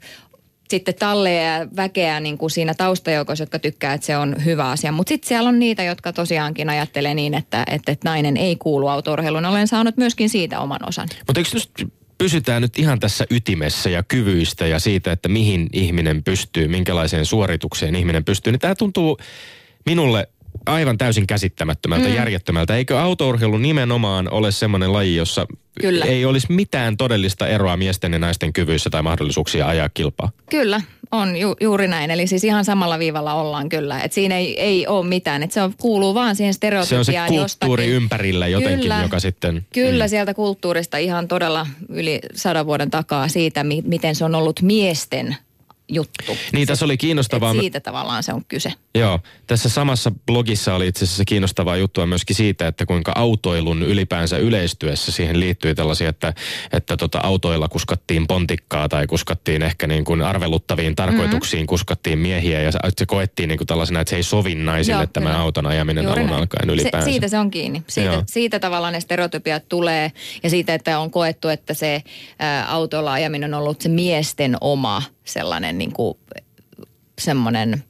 [0.71, 4.93] sitten talleja ja väkeä niin kuin siinä taustajoukossa, jotka tykkää, että se on hyvä asia.
[4.93, 8.89] Mutta sitten siellä on niitä, jotka tosiaankin ajattelee niin, että, että, että nainen ei kuulu
[8.89, 9.45] autourheiluun.
[9.45, 11.09] Olen saanut myöskin siitä oman osan.
[11.27, 16.25] Mutta eikö nyt pysytään nyt ihan tässä ytimessä ja kyvyistä ja siitä, että mihin ihminen
[16.25, 19.19] pystyy, minkälaiseen suoritukseen ihminen pystyy, niin tämä tuntuu
[19.87, 20.29] minulle
[20.69, 22.15] aivan täysin käsittämättömältä, mm.
[22.15, 22.77] järjettömältä.
[22.77, 25.47] Eikö autourheilu nimenomaan ole semmoinen laji, jossa
[25.81, 26.05] Kyllä.
[26.05, 30.31] ei olisi mitään todellista eroa miesten ja naisten kyvyissä tai mahdollisuuksia ajaa kilpaa?
[30.51, 30.81] Kyllä,
[31.13, 32.11] on ju, juuri näin.
[32.11, 34.01] Eli siis ihan samalla viivalla ollaan kyllä.
[34.01, 35.43] Et siinä ei, ei ole mitään.
[35.43, 38.03] Et se on, kuuluu vaan siihen Se stereotypiaan on se kulttuuri jostakin.
[38.03, 39.03] ympärillä jotenkin, Kyllä.
[39.03, 39.67] joka sitten...
[39.75, 40.09] Kyllä mm.
[40.09, 45.37] sieltä kulttuurista ihan todella yli sadan vuoden takaa siitä, mi- miten se on ollut miesten
[45.89, 46.37] juttu.
[46.53, 47.53] Niin, tässä oli kiinnostavaa.
[47.53, 48.73] Siitä tavallaan se on kyse.
[48.95, 54.39] Joo, tässä samassa blogissa oli itse asiassa kiinnostavaa juttua myöskin siitä, että kuinka autoilun ylipäänsä
[54.39, 56.35] yleistyessä siihen liittyy tällaisia, että,
[56.73, 61.67] että tota autoilla kuskattiin pontikkaa tai kuskattiin ehkä niin kuin arveluttaviin tarkoituksiin, mm-hmm.
[61.67, 65.07] kuskattiin miehiä ja se, se koettiin niin kuin tällaisena, että se ei sovi naisille Joo,
[65.13, 65.41] tämä kyllä.
[65.41, 66.41] auton ajaminen Juuri alun näin.
[66.41, 67.05] alkaen ylipäänsä.
[67.05, 67.83] Se, siitä se on kiinni.
[67.87, 68.23] Siitä, Joo.
[68.27, 70.13] siitä tavallaan ne stereotypiat tulee
[70.43, 72.03] ja siitä, että on koettu, että se
[72.39, 76.19] ää, autolla ajaminen on ollut se miesten oma sellainen niin kuin,
[77.19, 77.85] semmoinen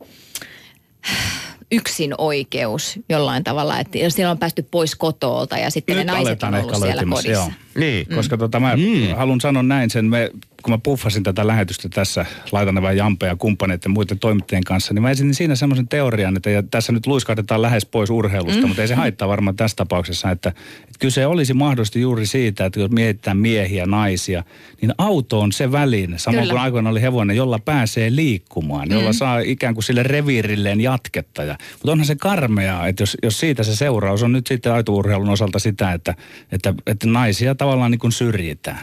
[1.72, 6.54] yksin oikeus jollain tavalla, että siellä on päästy pois kotoolta ja sitten ne naiset on
[6.54, 7.30] ollut siellä kodissa.
[7.30, 7.50] joo.
[7.78, 8.06] Niin.
[8.14, 9.16] Koska tota, mä mm.
[9.16, 10.30] haluan sanoa näin sen, me,
[10.62, 15.02] kun mä puffasin tätä lähetystä tässä, laitan vain Jampe ja kumppaneiden muiden toimittajien kanssa, niin
[15.02, 18.68] mä esitin siinä semmoisen teorian, että ja tässä nyt luiskahdetaan lähes pois urheilusta, mm.
[18.68, 20.48] mutta ei se haittaa varmaan tässä tapauksessa, että,
[20.82, 24.44] että kyse olisi mahdollisesti juuri siitä, että jos mietitään miehiä, naisia,
[24.80, 26.52] niin auto on se väline, samoin Kyllä.
[26.52, 31.44] kuin aikoina oli hevonen, jolla pääsee liikkumaan, jolla saa ikään kuin sille reviirilleen jatketta.
[31.44, 35.28] Ja, mutta onhan se karmeaa, että jos, jos siitä se seuraus on nyt sitten aitourheilun
[35.28, 36.14] osalta sitä, että,
[36.52, 38.80] että, että naisia tavallaan niin kuin syrjitään.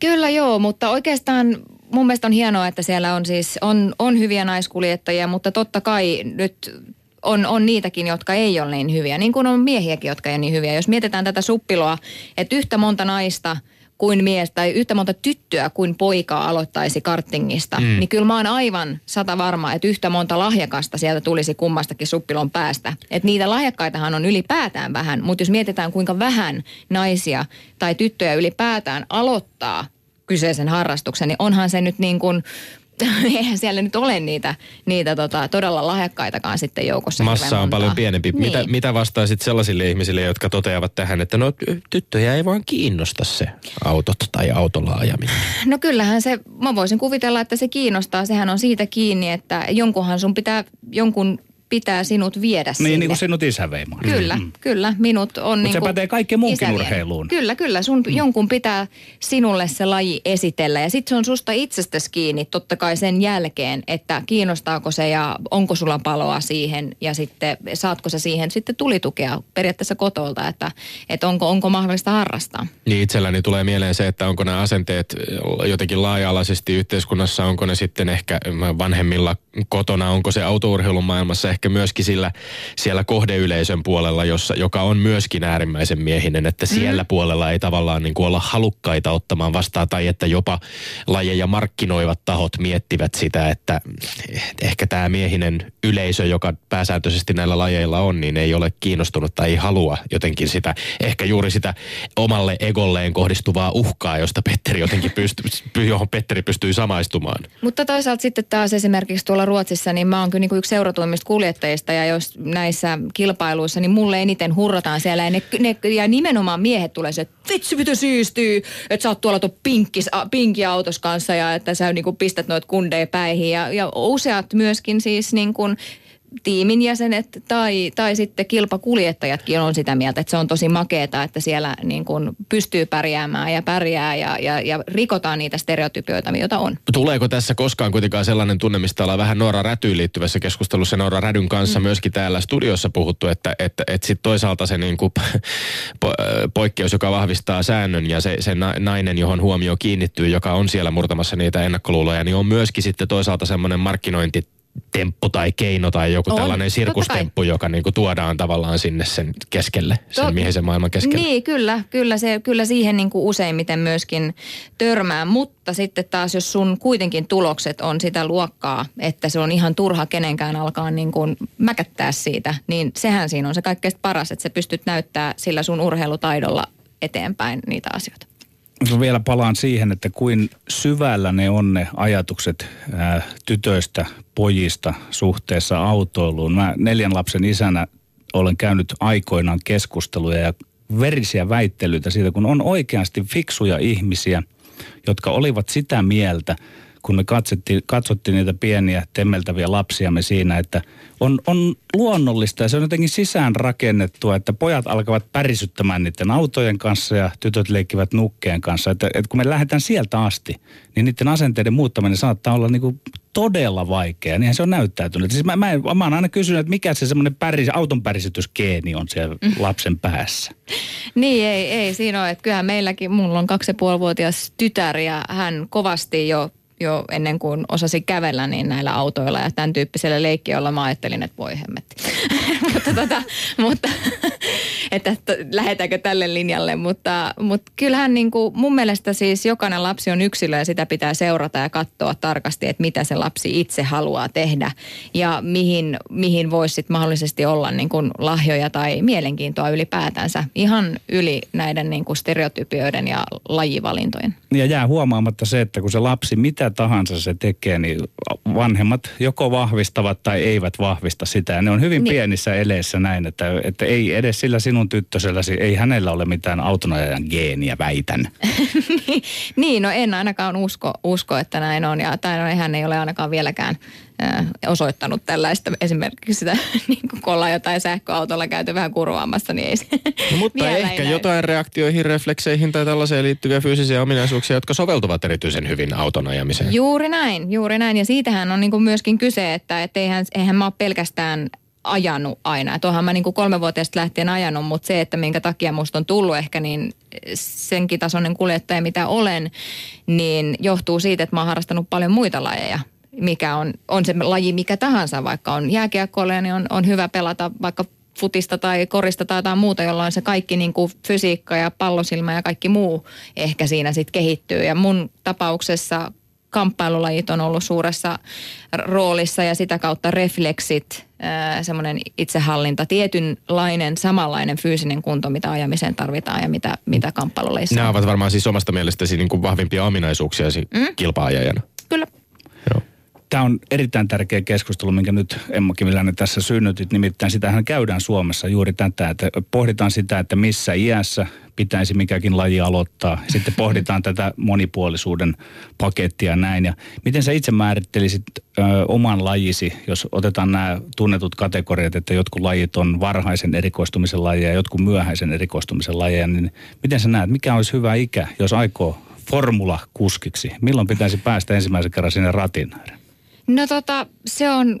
[0.00, 1.56] Kyllä joo, mutta oikeastaan
[1.92, 6.22] mun mielestä on hienoa, että siellä on siis on, on hyviä naiskuljettajia, mutta totta kai
[6.24, 6.82] nyt
[7.22, 10.38] on, on niitäkin, jotka ei ole niin hyviä, niin kuin on miehiäkin, jotka ei ole
[10.38, 10.74] niin hyviä.
[10.74, 11.98] Jos mietitään tätä suppiloa,
[12.36, 13.56] että yhtä monta naista
[14.04, 17.86] kuin mies tai yhtä monta tyttöä kuin poikaa aloittaisi kartingista, mm.
[17.86, 22.50] niin kyllä mä oon aivan sata varma, että yhtä monta lahjakasta sieltä tulisi kummastakin suppilon
[22.50, 22.92] päästä.
[23.10, 27.44] Että niitä lahjakkaitahan on ylipäätään vähän, mutta jos mietitään kuinka vähän naisia
[27.78, 29.86] tai tyttöjä ylipäätään aloittaa
[30.26, 32.42] kyseisen harrastuksen, niin onhan se nyt niin kuin
[33.36, 34.54] eihän siellä nyt ole niitä,
[34.86, 37.24] niitä tota, todella lahjakkaitakaan sitten joukossa.
[37.24, 38.32] Massa on paljon pienempi.
[38.32, 38.42] Niin.
[38.42, 41.52] Mitä, mitä vastaisit sellaisille ihmisille, jotka toteavat tähän, että no
[41.90, 43.46] tyttöjä ei vaan kiinnosta se
[43.84, 45.34] autot tai autolla ajaminen?
[45.66, 48.26] No kyllähän se, mä voisin kuvitella, että se kiinnostaa.
[48.26, 51.38] Sehän on siitä kiinni, että jonkunhan sun pitää, jonkun
[51.68, 52.98] pitää sinut viedä Niin, sinne.
[52.98, 53.84] niin kuin sinut isä vei.
[54.02, 54.52] Kyllä, mm.
[54.60, 54.94] kyllä.
[54.98, 57.28] Minut on Mutta niin se kuin pätee kaikkeen muunkin urheiluun.
[57.28, 57.82] Kyllä, kyllä.
[57.82, 58.16] Sun mm.
[58.16, 58.86] jonkun pitää
[59.20, 60.80] sinulle se laji esitellä.
[60.80, 65.38] Ja sitten se on susta itsestäsi kiinni totta kai sen jälkeen, että kiinnostaako se ja
[65.50, 66.96] onko sulla paloa siihen.
[67.00, 70.70] Ja sitten saatko sä siihen sitten tulitukea periaatteessa kotolta, että,
[71.08, 72.66] että onko, onko mahdollista harrastaa.
[72.86, 75.16] Niin itselläni tulee mieleen se, että onko nämä asenteet
[75.66, 78.40] jotenkin laaja-alaisesti yhteiskunnassa, onko ne sitten ehkä
[78.78, 79.36] vanhemmilla
[79.68, 82.32] kotona, onko se autourheilun maailmassa ehkä myöskin sillä,
[82.76, 87.06] siellä kohdeyleisön puolella, jossa, joka on myöskin äärimmäisen miehinen, että siellä mm.
[87.06, 90.60] puolella ei tavallaan niin kuin olla halukkaita ottamaan vastaan tai että jopa
[91.06, 93.80] lajeja markkinoivat tahot miettivät sitä, että
[94.62, 99.56] ehkä tämä miehinen yleisö, joka pääsääntöisesti näillä lajeilla on, niin ei ole kiinnostunut tai ei
[99.56, 101.74] halua jotenkin sitä, ehkä juuri sitä
[102.16, 105.44] omalle egolleen kohdistuvaa uhkaa, josta Petteri jotenkin pystyy,
[105.88, 107.44] johon Petteri pystyy samaistumaan.
[107.62, 111.26] Mutta toisaalta sitten taas esimerkiksi tuolla Ruotsissa, niin mä oon kyllä niin kuin yksi seuratuimmista
[111.26, 111.43] kuljettajista
[111.92, 115.24] ja jos näissä kilpailuissa, niin mulle eniten hurrataan siellä.
[115.24, 119.20] Ja, ne, ne, ja nimenomaan miehet tulee se, että vitsi mitä siistyy, että sä oot
[119.20, 123.50] tuolla tuon pinkkis, pinki autos kanssa ja että sä niin kuin pistät noita kundeja päihin.
[123.50, 125.76] Ja, ja useat myöskin siis niin kuin
[126.42, 131.40] tiimin jäsenet tai, tai sitten kilpakuljettajatkin on sitä mieltä, että se on tosi makeeta, että
[131.40, 136.78] siellä niin kuin pystyy pärjäämään ja pärjää ja, ja, ja rikotaan niitä stereotypioita, joita on.
[136.92, 141.48] Tuleeko tässä koskaan kuitenkaan sellainen tunne, mistä ollaan vähän Noora Rätyyn liittyvässä keskustelussa Noora Rädyn
[141.48, 141.82] kanssa mm.
[141.82, 145.12] myöskin täällä studiossa puhuttu, että, että, että sitten toisaalta se niin kuin
[146.00, 146.12] po,
[146.54, 151.36] poikkeus, joka vahvistaa säännön ja se, se nainen, johon huomio kiinnittyy, joka on siellä murtamassa
[151.36, 154.42] niitä ennakkoluuloja, niin on myöskin sitten toisaalta semmoinen markkinointi
[154.92, 159.98] temppu tai keino tai joku on, tällainen sirkustemppu, joka niinku tuodaan tavallaan sinne sen keskelle,
[160.10, 161.22] sen Tot, miehisen maailman keskelle.
[161.22, 164.34] Niin, kyllä, kyllä, se, kyllä siihen niinku useimmiten myöskin
[164.78, 169.74] törmää, mutta sitten taas jos sun kuitenkin tulokset on sitä luokkaa, että se on ihan
[169.74, 171.20] turha kenenkään alkaa niinku
[171.58, 175.80] mäkättää siitä, niin sehän siinä on se kaikkein paras, että sä pystyt näyttää sillä sun
[175.80, 176.64] urheilutaidolla
[177.02, 178.26] eteenpäin niitä asioita.
[178.90, 185.78] Mä vielä palaan siihen, että kuin syvällä ne on ne ajatukset ää, tytöistä, pojista suhteessa
[185.78, 186.54] autoiluun.
[186.54, 187.86] Mä neljän lapsen isänä
[188.32, 190.54] olen käynyt aikoinaan keskusteluja ja
[191.00, 194.42] verisiä väittelyitä siitä, kun on oikeasti fiksuja ihmisiä,
[195.06, 196.56] jotka olivat sitä mieltä,
[197.04, 200.82] kun me katsottiin, katsottiin niitä pieniä temmeltäviä lapsiamme siinä, että
[201.20, 206.78] on, on luonnollista ja se on jotenkin sisään rakennettua, että pojat alkavat pärisyttämään niiden autojen
[206.78, 208.90] kanssa ja tytöt leikkivät nukkeen kanssa.
[208.90, 210.56] Että, että kun me lähdetään sieltä asti,
[210.96, 213.00] niin niiden asenteiden muuttaminen saattaa olla niinku
[213.32, 214.38] todella vaikea.
[214.38, 215.30] Niinhän se on näyttäytynyt.
[215.30, 219.08] Siis mä, mä, mä oon aina kysynyt, että mikä se semmoinen päris, auton pärisytysgeeni on
[219.08, 219.52] siellä mm.
[219.58, 220.52] lapsen päässä.
[221.14, 222.30] Niin, ei, ei siinä ole.
[222.30, 226.50] Että kyllähän meilläkin, mulla on kaksi ja puolivuotias tytär ja hän kovasti jo
[226.84, 231.36] jo ennen kuin osasi kävellä niin näillä autoilla ja tämän tyyppisellä leikkiöllä mä ajattelin, että
[231.38, 231.96] voi hemmetti.
[232.72, 233.22] mutta, tota,
[233.58, 233.88] mutta
[234.94, 235.16] että
[235.52, 240.58] lähdetäänkö tälle linjalle, mutta, mutta kyllähän niin kuin mun mielestä siis jokainen lapsi on yksilö
[240.58, 244.70] ja sitä pitää seurata ja katsoa tarkasti, että mitä se lapsi itse haluaa tehdä
[245.14, 251.40] ja mihin, mihin voisi sitten mahdollisesti olla niin kuin lahjoja tai mielenkiintoa ylipäätänsä ihan yli
[251.52, 254.34] näiden niin kuin stereotypioiden ja lajivalintojen.
[254.54, 258.00] Ja jää huomaamatta se, että kun se lapsi mitä tahansa se tekee, niin
[258.54, 261.52] vanhemmat joko vahvistavat tai eivät vahvista sitä.
[261.52, 262.12] Ja ne on hyvin niin.
[262.12, 267.24] pienissä eleissä näin, että, että ei edes sillä sinun tyttöselläsi, ei hänellä ole mitään autonajan
[267.30, 268.28] geeniä, väitän.
[269.56, 272.00] niin, no en ainakaan usko, usko että näin on.
[272.00, 273.76] Ja, tai no, hän ei ole ainakaan vieläkään
[274.66, 276.56] osoittanut tällaista esimerkiksi sitä,
[276.88, 279.86] niin kun ollaan jotain sähköautolla käyty vähän kurvaamassa, niin ei se
[280.30, 285.68] no, Mutta ehkä ei jotain reaktioihin, reflekseihin tai tällaiseen liittyviä fyysisiä ominaisuuksia, jotka soveltuvat erityisen
[285.68, 286.74] hyvin auton ajamiseen.
[286.74, 287.96] Juuri näin, juuri näin.
[287.96, 291.50] Ja siitähän on niin kuin myöskin kyse, että et eihän, eihän mä ole pelkästään
[291.84, 292.74] ajanut aina.
[292.74, 296.06] Että onhan mä niin kuin kolmevuotiaasta lähtien ajanut, mutta se, että minkä takia musta on
[296.06, 296.92] tullut ehkä niin
[297.34, 299.50] senkin tasoinen kuljettaja, mitä olen,
[300.06, 302.78] niin johtuu siitä, että mä oon harrastanut paljon muita lajeja
[303.20, 307.50] mikä on, on se laji mikä tahansa, vaikka on jääkiekkoilija, niin on, on hyvä pelata
[307.62, 307.84] vaikka
[308.20, 312.42] futista tai korista tai jotain muuta, jolloin se kaikki niin kuin fysiikka ja pallosilmä ja
[312.42, 313.06] kaikki muu
[313.36, 314.64] ehkä siinä sitten kehittyy.
[314.64, 316.12] Ja mun tapauksessa
[316.54, 318.18] kamppailulajit on ollut suuressa
[318.72, 321.06] roolissa ja sitä kautta refleksit,
[321.62, 328.06] semmoinen itsehallinta, tietynlainen samanlainen fyysinen kunto, mitä ajamiseen tarvitaan ja mitä, mitä kamppailulajissa Nämä ovat
[328.06, 330.86] varmaan siis omasta mielestäsi niin kuin vahvimpia ominaisuuksia mm?
[330.96, 331.60] kilpaajajana.
[331.88, 332.06] Kyllä.
[332.74, 332.82] Joo.
[333.34, 336.92] Tämä on erittäin tärkeä keskustelu, minkä nyt Emma Kimiläinen tässä synnytit.
[336.92, 341.26] Nimittäin sitähän käydään Suomessa juuri tätä, että pohditaan sitä, että missä iässä
[341.56, 343.22] pitäisi mikäkin laji aloittaa.
[343.28, 345.36] Sitten pohditaan tätä monipuolisuuden
[345.78, 346.64] pakettia näin.
[346.64, 346.74] Ja
[347.04, 352.76] miten sä itse määrittelisit ö, oman lajisi, jos otetaan nämä tunnetut kategoriat, että jotkut lajit
[352.76, 357.72] on varhaisen erikoistumisen lajeja ja jotkut myöhäisen erikoistumisen lajeja, niin miten sä näet, mikä olisi
[357.72, 358.98] hyvä ikä, jos aikoo
[359.30, 360.50] formula-kuskiksi?
[360.60, 363.03] Milloin pitäisi päästä ensimmäisen kerran sinne ratin ääreen?
[363.46, 364.80] No tota, se on,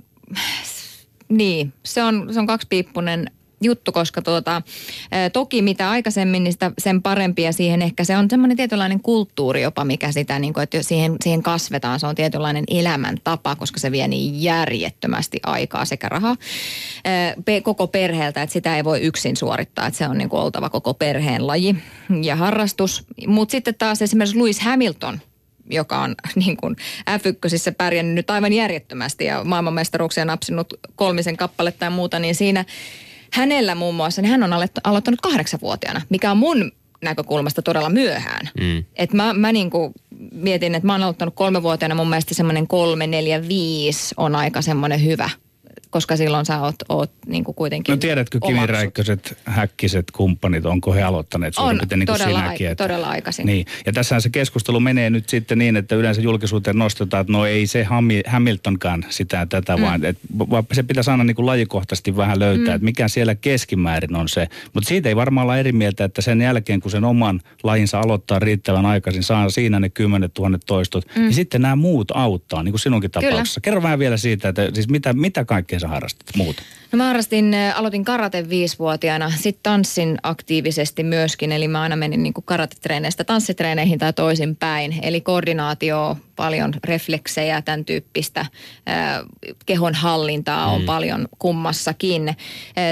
[1.28, 3.30] niin, se on, se on kaksipiippunen
[3.64, 4.62] juttu, koska tuota,
[5.32, 9.62] toki mitä aikaisemmin, niin sitä sen parempi ja siihen ehkä se on semmoinen tietynlainen kulttuuri
[9.62, 12.00] jopa, mikä sitä, niin kuin, että siihen, siihen kasvetaan.
[12.00, 16.36] Se on tietynlainen elämäntapa, koska se vie niin järjettömästi aikaa sekä rahaa
[17.62, 20.94] koko perheeltä, että sitä ei voi yksin suorittaa, että se on niin kuin oltava koko
[20.94, 21.76] perheen laji
[22.22, 23.04] ja harrastus.
[23.26, 25.20] Mutta sitten taas esimerkiksi Lewis Hamilton–
[25.70, 26.76] joka on niin kuin
[27.10, 32.64] F1 pärjännyt nyt aivan järjettömästi ja maailmanmestaruuksia napsinut kolmisen kappaletta ja muuta, niin siinä
[33.32, 34.52] hänellä muun muassa, niin hän on
[34.84, 38.48] aloittanut kahdeksanvuotiaana, mikä on mun näkökulmasta todella myöhään.
[38.60, 38.84] Mm.
[38.96, 39.92] Et mä, mä niin kuin
[40.32, 45.04] mietin, että mä oon aloittanut kolmevuotiaana, mun mielestä semmoinen kolme, neljä, viisi on aika semmoinen
[45.04, 45.30] hyvä–
[45.94, 51.02] koska silloin sä oot, oot niin kuin kuitenkin No tiedätkö Räikköset, häkkiset kumppanit, onko he
[51.02, 52.68] aloittaneet suurin piirtein niin kuin todella, sinäkin?
[52.68, 53.46] Että, todella aikaisin.
[53.46, 57.46] Niin, ja tässä se keskustelu menee nyt sitten niin, että yleensä julkisuuteen nostetaan, että no
[57.46, 57.86] ei se
[58.26, 59.82] Hamiltonkaan sitä tätä, mm.
[59.82, 62.74] vaan, että, vaan se pitäisi aina niin kuin lajikohtaisesti vähän löytää, mm.
[62.74, 64.48] että mikä siellä keskimäärin on se.
[64.72, 68.38] Mutta siitä ei varmaan olla eri mieltä, että sen jälkeen kun sen oman lajinsa aloittaa
[68.38, 71.22] riittävän aikaisin, saa siinä ne kymmenet tuhannet toistot, mm.
[71.22, 73.60] niin sitten nämä muut auttaa, niin kuin sinunkin tapauksessa.
[73.60, 73.64] Kyllä.
[73.64, 76.62] Kerro vähän vielä siitä, että siis mitä, mitä kaikkea sä harrastat muuta?
[76.92, 82.34] No mä harrastin, aloitin karate viisivuotiaana, sitten tanssin aktiivisesti myöskin, eli mä aina menin niin
[82.44, 84.98] karatetreeneistä tanssitreeneihin tai toisinpäin.
[85.02, 88.46] Eli koordinaatio, paljon refleksejä, tämän tyyppistä
[89.66, 90.86] kehon hallintaa on mm.
[90.86, 92.36] paljon kummassakin.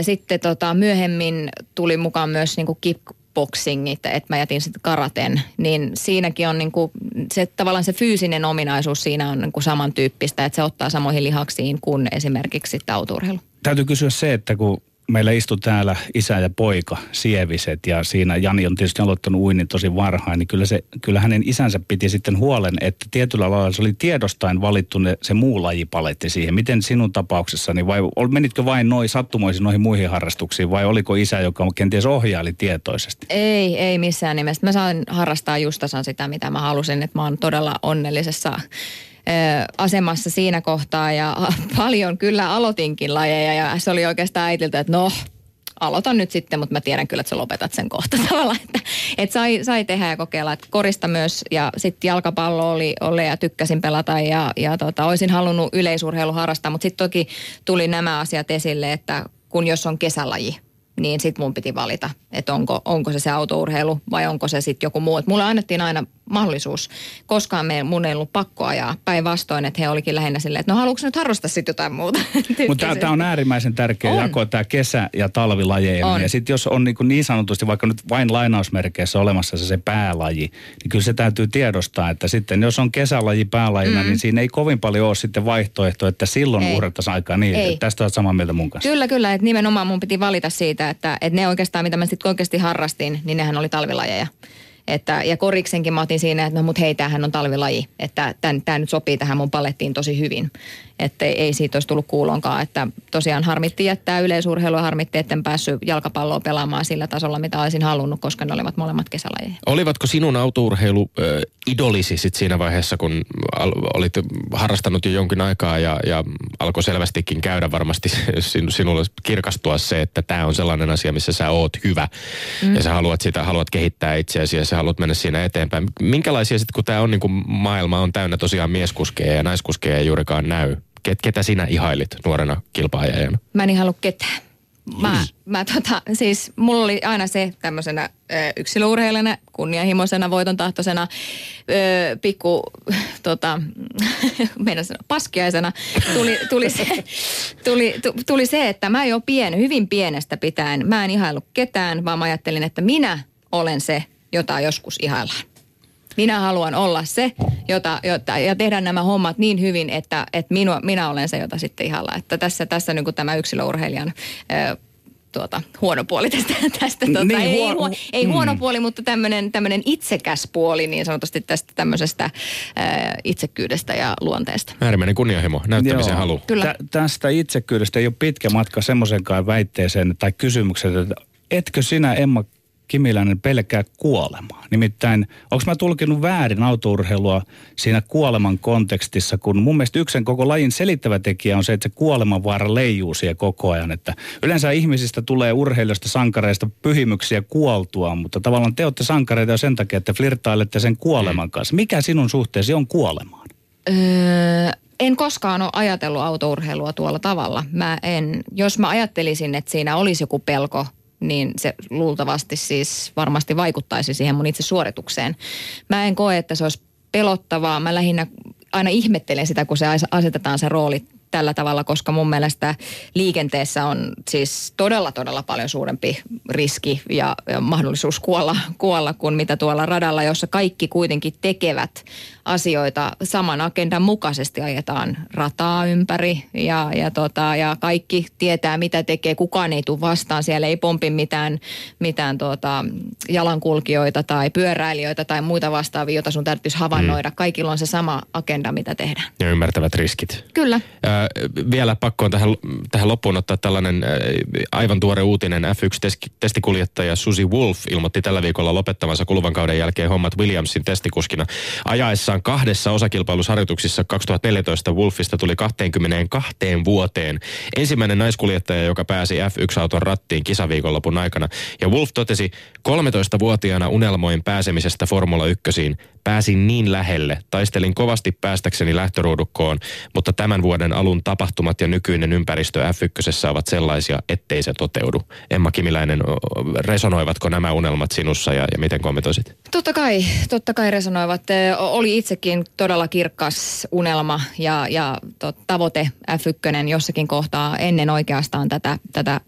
[0.00, 3.00] Sitten tota, myöhemmin tuli mukaan myös niin kick
[3.34, 6.90] boxingit, että mä jätin sitten karaten, niin siinäkin on niinku,
[7.32, 12.08] se tavallaan se fyysinen ominaisuus siinä on niinku samantyyppistä, että se ottaa samoihin lihaksiin kuin
[12.12, 13.38] esimerkiksi tauturheilu.
[13.62, 18.66] Täytyy kysyä se, että kun meillä istui täällä isä ja poika, Sieviset, ja siinä Jani
[18.66, 22.74] on tietysti aloittanut uinnin tosi varhain, niin kyllä, se, kyllä hänen isänsä piti sitten huolen,
[22.80, 26.54] että tietyllä lailla se oli tiedostain valittu ne, se muu lajipaletti siihen.
[26.54, 28.00] Miten sinun tapauksessani, vai
[28.30, 33.26] menitkö vain noin sattumoisin noihin muihin harrastuksiin, vai oliko isä, joka kenties ohjaili tietoisesti?
[33.30, 34.66] Ei, ei missään nimessä.
[34.66, 38.60] Mä saan harrastaa justasan sitä, mitä mä halusin, että mä oon todella onnellisessa
[39.78, 41.36] asemassa siinä kohtaa ja
[41.76, 45.10] paljon kyllä aloitinkin lajeja ja se oli oikeastaan äitiltä, että no
[45.80, 48.58] aloitan nyt sitten, mutta mä tiedän kyllä, että sä lopetat sen kohta tavallaan.
[48.64, 48.80] Että,
[49.18, 50.52] että sai, sai tehdä ja kokeilla.
[50.52, 55.30] Että korista myös ja sitten jalkapallo oli, oli ja tykkäsin pelata ja, ja tota, olisin
[55.30, 57.28] halunnut yleisurheilu harrastaa, mutta sitten toki
[57.64, 60.56] tuli nämä asiat esille, että kun jos on kesälaji,
[61.00, 64.86] niin sitten mun piti valita, että onko, onko se se autourheilu vai onko se sitten
[64.86, 65.18] joku muu.
[65.18, 66.90] Et mulle annettiin aina mahdollisuus.
[67.26, 70.78] Koskaan me, mun ei ollut pakko ajaa päinvastoin, että he olikin lähinnä silleen, että no
[70.78, 72.20] haluatko nyt harrastaa sitten jotain muuta.
[72.68, 74.18] Mutta tämä on äärimmäisen tärkeä on.
[74.18, 76.18] jako, tämä kesä- ja talvilajeilla.
[76.18, 80.50] Ja sitten jos on niin, niin sanotusti vaikka nyt vain lainausmerkeissä olemassa se, se päälaji,
[80.82, 84.06] niin kyllä se täytyy tiedostaa, että sitten jos on kesälaji päälajina, mm.
[84.06, 87.54] niin siinä ei kovin paljon ole sitten vaihtoehto, että silloin uhrattaisiin aikaa niin.
[87.54, 87.76] Ei.
[87.76, 88.90] Tästä olet samaa mieltä mun kanssa.
[88.90, 89.34] Kyllä, kyllä.
[89.34, 93.20] Että nimenomaan mun piti valita siitä, että, että ne oikeastaan, mitä mä sitten oikeasti harrastin,
[93.24, 94.26] niin nehän oli talvilajeja.
[94.88, 97.86] Että, ja koriksenkin mä otin siinä, että no mut hei, tämähän on talvilaji.
[97.98, 100.50] Että tämä nyt sopii tähän mun palettiin tosi hyvin.
[100.98, 102.62] Että ei siitä olisi tullut kuulonkaan.
[102.62, 108.20] Että tosiaan harmitti jättää yleisurheilua, harmitti, etten päässyt jalkapalloa pelaamaan sillä tasolla, mitä olisin halunnut,
[108.20, 109.54] koska ne olivat molemmat kesälajeja.
[109.66, 111.24] Olivatko sinun autourheilu äh,
[111.66, 113.22] idolisi sit siinä vaiheessa, kun
[113.58, 114.12] al- olit
[114.52, 116.24] harrastanut jo jonkin aikaa ja, ja
[116.58, 118.08] alkoi selvästikin käydä varmasti
[118.68, 122.08] sinulle kirkastua se, että tämä on sellainen asia, missä sä oot hyvä
[122.62, 122.74] mm.
[122.74, 125.88] ja sä haluat sitä, haluat kehittää itseäsi ja sä haluat mennä siinä eteenpäin.
[126.00, 130.06] Minkälaisia sitten, kun tämä on niin kuin maailma on täynnä tosiaan mieskuskeja ja naiskuskeja ei
[130.06, 133.38] juurikaan näy, Ket, ketä sinä ihailit nuorena kilpaajajana?
[133.52, 134.40] Mä en ihailu ketään.
[135.00, 135.52] Mä, mm.
[135.52, 138.10] mä tota, siis mulla oli aina se tämmöisenä
[138.56, 141.08] yksilöurheilijana, kunnianhimoisena, voiton tahtoisena,
[141.70, 142.62] ö, pikku
[143.22, 143.60] tota,
[144.64, 145.72] meidän sanoa, paskiaisena,
[146.14, 147.04] tuli, tuli, se,
[147.64, 147.94] tuli,
[148.26, 152.24] tuli se, että mä jo pien, hyvin pienestä pitäen, mä en ihailu ketään, vaan mä
[152.24, 153.18] ajattelin, että minä
[153.52, 155.42] olen se, jota joskus ihaillaan.
[156.16, 157.32] Minä haluan olla se,
[157.68, 161.58] jota, jota, ja tehdä nämä hommat niin hyvin, että, että minua, minä olen se, jota
[161.58, 162.12] sitten ihalla.
[162.16, 164.12] Että tässä, tässä niin kuin tämä yksilöurheilijan
[164.72, 164.76] ö,
[165.32, 166.54] tuota, huono puoli tästä.
[166.80, 168.32] tästä tuota, Niin, ei, huo- huo, ei mm.
[168.32, 172.30] huono puoli, mutta tämmöinen, itsekäs puoli niin sanotusti tästä tämmöisestä
[172.76, 174.74] ää, itsekyydestä ja luonteesta.
[174.80, 176.18] Äärimmäinen kunnianhimo, näyttämisen Joo.
[176.18, 176.40] halu.
[176.46, 176.64] Kyllä.
[176.64, 181.14] Tä, tästä itsekyydestä ei ole pitkä matka semmoisenkaan väitteeseen tai kysymykseen, että
[181.50, 182.44] etkö sinä Emma
[182.88, 184.64] Kimiläinen pelkää kuolemaa?
[184.70, 187.42] Nimittäin, onko mä tulkinut väärin autourheilua
[187.76, 191.88] siinä kuoleman kontekstissa, kun mun mielestä yksi sen koko lajin selittävä tekijä on se, että
[191.88, 193.92] se kuolemanvaara leijuu siellä koko ajan.
[193.92, 199.76] Että yleensä ihmisistä tulee urheilijoista, sankareista pyhimyksiä kuoltua, mutta tavallaan te olette sankareita jo sen
[199.76, 201.76] takia, että flirtailette sen kuoleman kanssa.
[201.76, 203.48] Mikä sinun suhteesi on kuolemaan?
[203.88, 204.70] Öö,
[205.00, 207.64] en koskaan ole ajatellut autourheilua tuolla tavalla.
[207.72, 210.86] Mä en, jos mä ajattelisin, että siinä olisi joku pelko,
[211.28, 215.36] niin se luultavasti siis varmasti vaikuttaisi siihen mun itse suoritukseen.
[215.88, 217.80] Mä en koe, että se olisi pelottavaa.
[217.80, 218.26] Mä lähinnä
[218.72, 222.74] aina ihmettelen sitä, kun se asetetaan se rooli tällä tavalla, koska mun mielestä
[223.14, 229.56] liikenteessä on siis todella, todella paljon suurempi riski ja, ja mahdollisuus kuolla, kuolla kuin mitä
[229.56, 232.04] tuolla radalla, jossa kaikki kuitenkin tekevät
[232.44, 234.60] asioita saman agendan mukaisesti.
[234.60, 239.34] Ajetaan rataa ympäri ja, ja, tota, ja kaikki tietää, mitä tekee.
[239.34, 240.42] Kukaan ei tule vastaan.
[240.42, 241.58] Siellä ei pompi mitään,
[241.98, 242.84] mitään tota,
[243.28, 247.30] jalankulkijoita tai pyöräilijöitä tai muita vastaavia, joita sun täytyisi havainnoida.
[247.30, 249.26] Kaikilla on se sama agenda, mitä tehdään.
[249.40, 250.44] Ja ymmärtävät riskit.
[250.54, 250.80] Kyllä.
[251.02, 251.21] Ää,
[251.70, 252.48] vielä pakko on tähän,
[252.90, 254.10] tähän loppuun ottaa tällainen ää,
[254.72, 255.64] aivan tuore uutinen.
[255.64, 261.46] F1-testikuljettaja Susi Wolf ilmoitti tällä viikolla lopettavansa kuluvan kauden jälkeen hommat Williamsin testikuskina.
[261.84, 267.40] Ajaessaan kahdessa osakilpailusharjoituksissa 2014 Wolfista tuli 22 vuoteen.
[267.76, 271.48] Ensimmäinen naiskuljettaja, joka pääsi F1-auton rattiin kisaviikonlopun aikana.
[271.80, 272.50] Ja Wolf totesi,
[272.88, 275.62] 13-vuotiaana unelmoin pääsemisestä Formula 1
[276.24, 279.78] Pääsin niin lähelle, taistelin kovasti päästäkseni lähtöruudukkoon,
[280.14, 285.22] mutta tämän vuoden alun tapahtumat ja nykyinen ympäristö F1 ovat sellaisia, ettei se toteudu.
[285.50, 286.20] Emma Kimiläinen,
[286.78, 289.56] resonoivatko nämä unelmat sinussa ja, ja miten kommentoisit?
[289.70, 291.42] Totta kai, totta kai resonoivat.
[291.78, 298.98] Oli itsekin todella kirkas unelma ja, ja to, tavoite F1 jossakin kohtaa ennen oikeastaan tätä,
[299.12, 299.40] tätä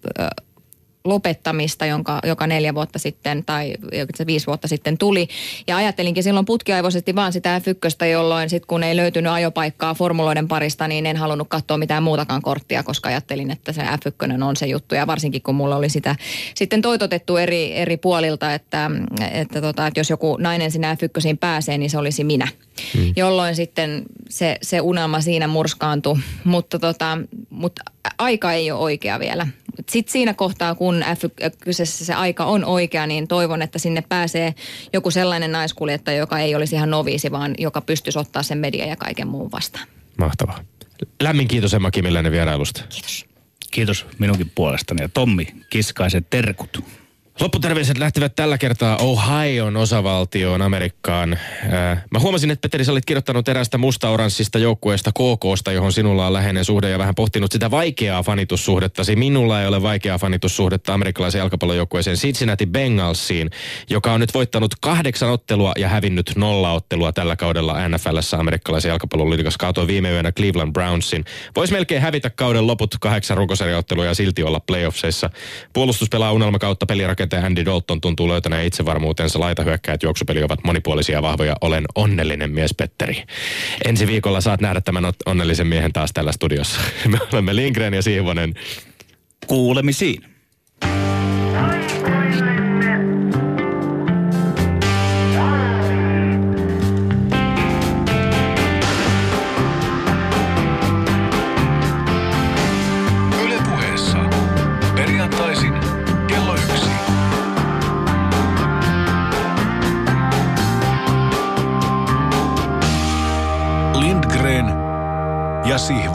[1.04, 3.74] lopettamista, jonka, joka neljä vuotta sitten tai
[4.14, 5.28] se viisi vuotta sitten tuli.
[5.66, 10.88] Ja ajattelinkin silloin putkiaivoisesti vaan sitä F1, jolloin sitten kun ei löytynyt ajopaikkaa formuloiden parista,
[10.88, 14.94] niin en halunnut katsoa mitään muutakaan korttia, koska ajattelin, että se F1 on se juttu.
[14.94, 16.16] Ja varsinkin kun mulla oli sitä
[16.54, 18.90] sitten toitotettu eri, eri puolilta, että,
[19.30, 22.48] että, tota, että jos joku nainen sinä F1 pääsee, niin se olisi minä.
[22.94, 23.12] Hmm.
[23.16, 26.16] Jolloin sitten se, se unelma siinä murskaantui.
[26.44, 27.18] Mutta, tota,
[27.50, 27.82] mutta
[28.18, 29.46] aika ei ole oikea vielä.
[29.90, 34.54] Sitten siinä kohtaa, kun F- kyseessä se aika on oikea, niin toivon, että sinne pääsee
[34.92, 38.96] joku sellainen naiskuljettaja, joka ei olisi ihan noviisi, vaan joka pystyisi ottaa sen media ja
[38.96, 39.86] kaiken muun vastaan.
[40.18, 40.58] Mahtavaa.
[41.22, 42.82] Lämmin kiitos Emma Kimiläinen vierailusta.
[42.88, 43.26] Kiitos.
[43.70, 45.02] Kiitos minunkin puolestani.
[45.02, 46.84] Ja Tommi Kiskaisen terkut.
[47.40, 51.38] Lopputerveiset lähtivät tällä kertaa Ohioon osavaltioon Amerikkaan.
[51.70, 56.32] Ää, mä huomasin, että Petteri, sä olit kirjoittanut erästä musta-oranssista joukkueesta KKsta, johon sinulla on
[56.32, 59.16] läheinen suhde ja vähän pohtinut sitä vaikeaa fanitussuhdettasi.
[59.16, 63.50] Minulla ei ole vaikeaa fanitussuhdetta amerikkalaisen jalkapallojoukkueeseen Cincinnati Bengalsiin,
[63.90, 69.30] joka on nyt voittanut kahdeksan ottelua ja hävinnyt nolla ottelua tällä kaudella NFLssä amerikkalaisen jalkapallon
[69.30, 69.58] liigassa.
[69.58, 71.24] Kaatoi viime yönä Cleveland Brownsin.
[71.56, 75.30] Voisi melkein hävitä kauden loput kahdeksan rukoseriottelua ja silti olla playoffseissa.
[75.72, 76.86] Puolustus pelaa unelma kautta
[77.28, 79.40] pelirakentaja Andy Dalton tuntuu löytäneen itsevarmuutensa.
[79.40, 81.56] Laitahyökkäät juoksupeli ovat monipuolisia ja vahvoja.
[81.60, 83.22] Olen onnellinen mies Petteri.
[83.84, 86.80] Ensi viikolla saat nähdä tämän onnellisen miehen taas täällä studiossa.
[87.08, 88.54] Me olemme Lindgren ja Siivonen.
[89.46, 90.24] Kuulemisiin.
[115.84, 116.13] see him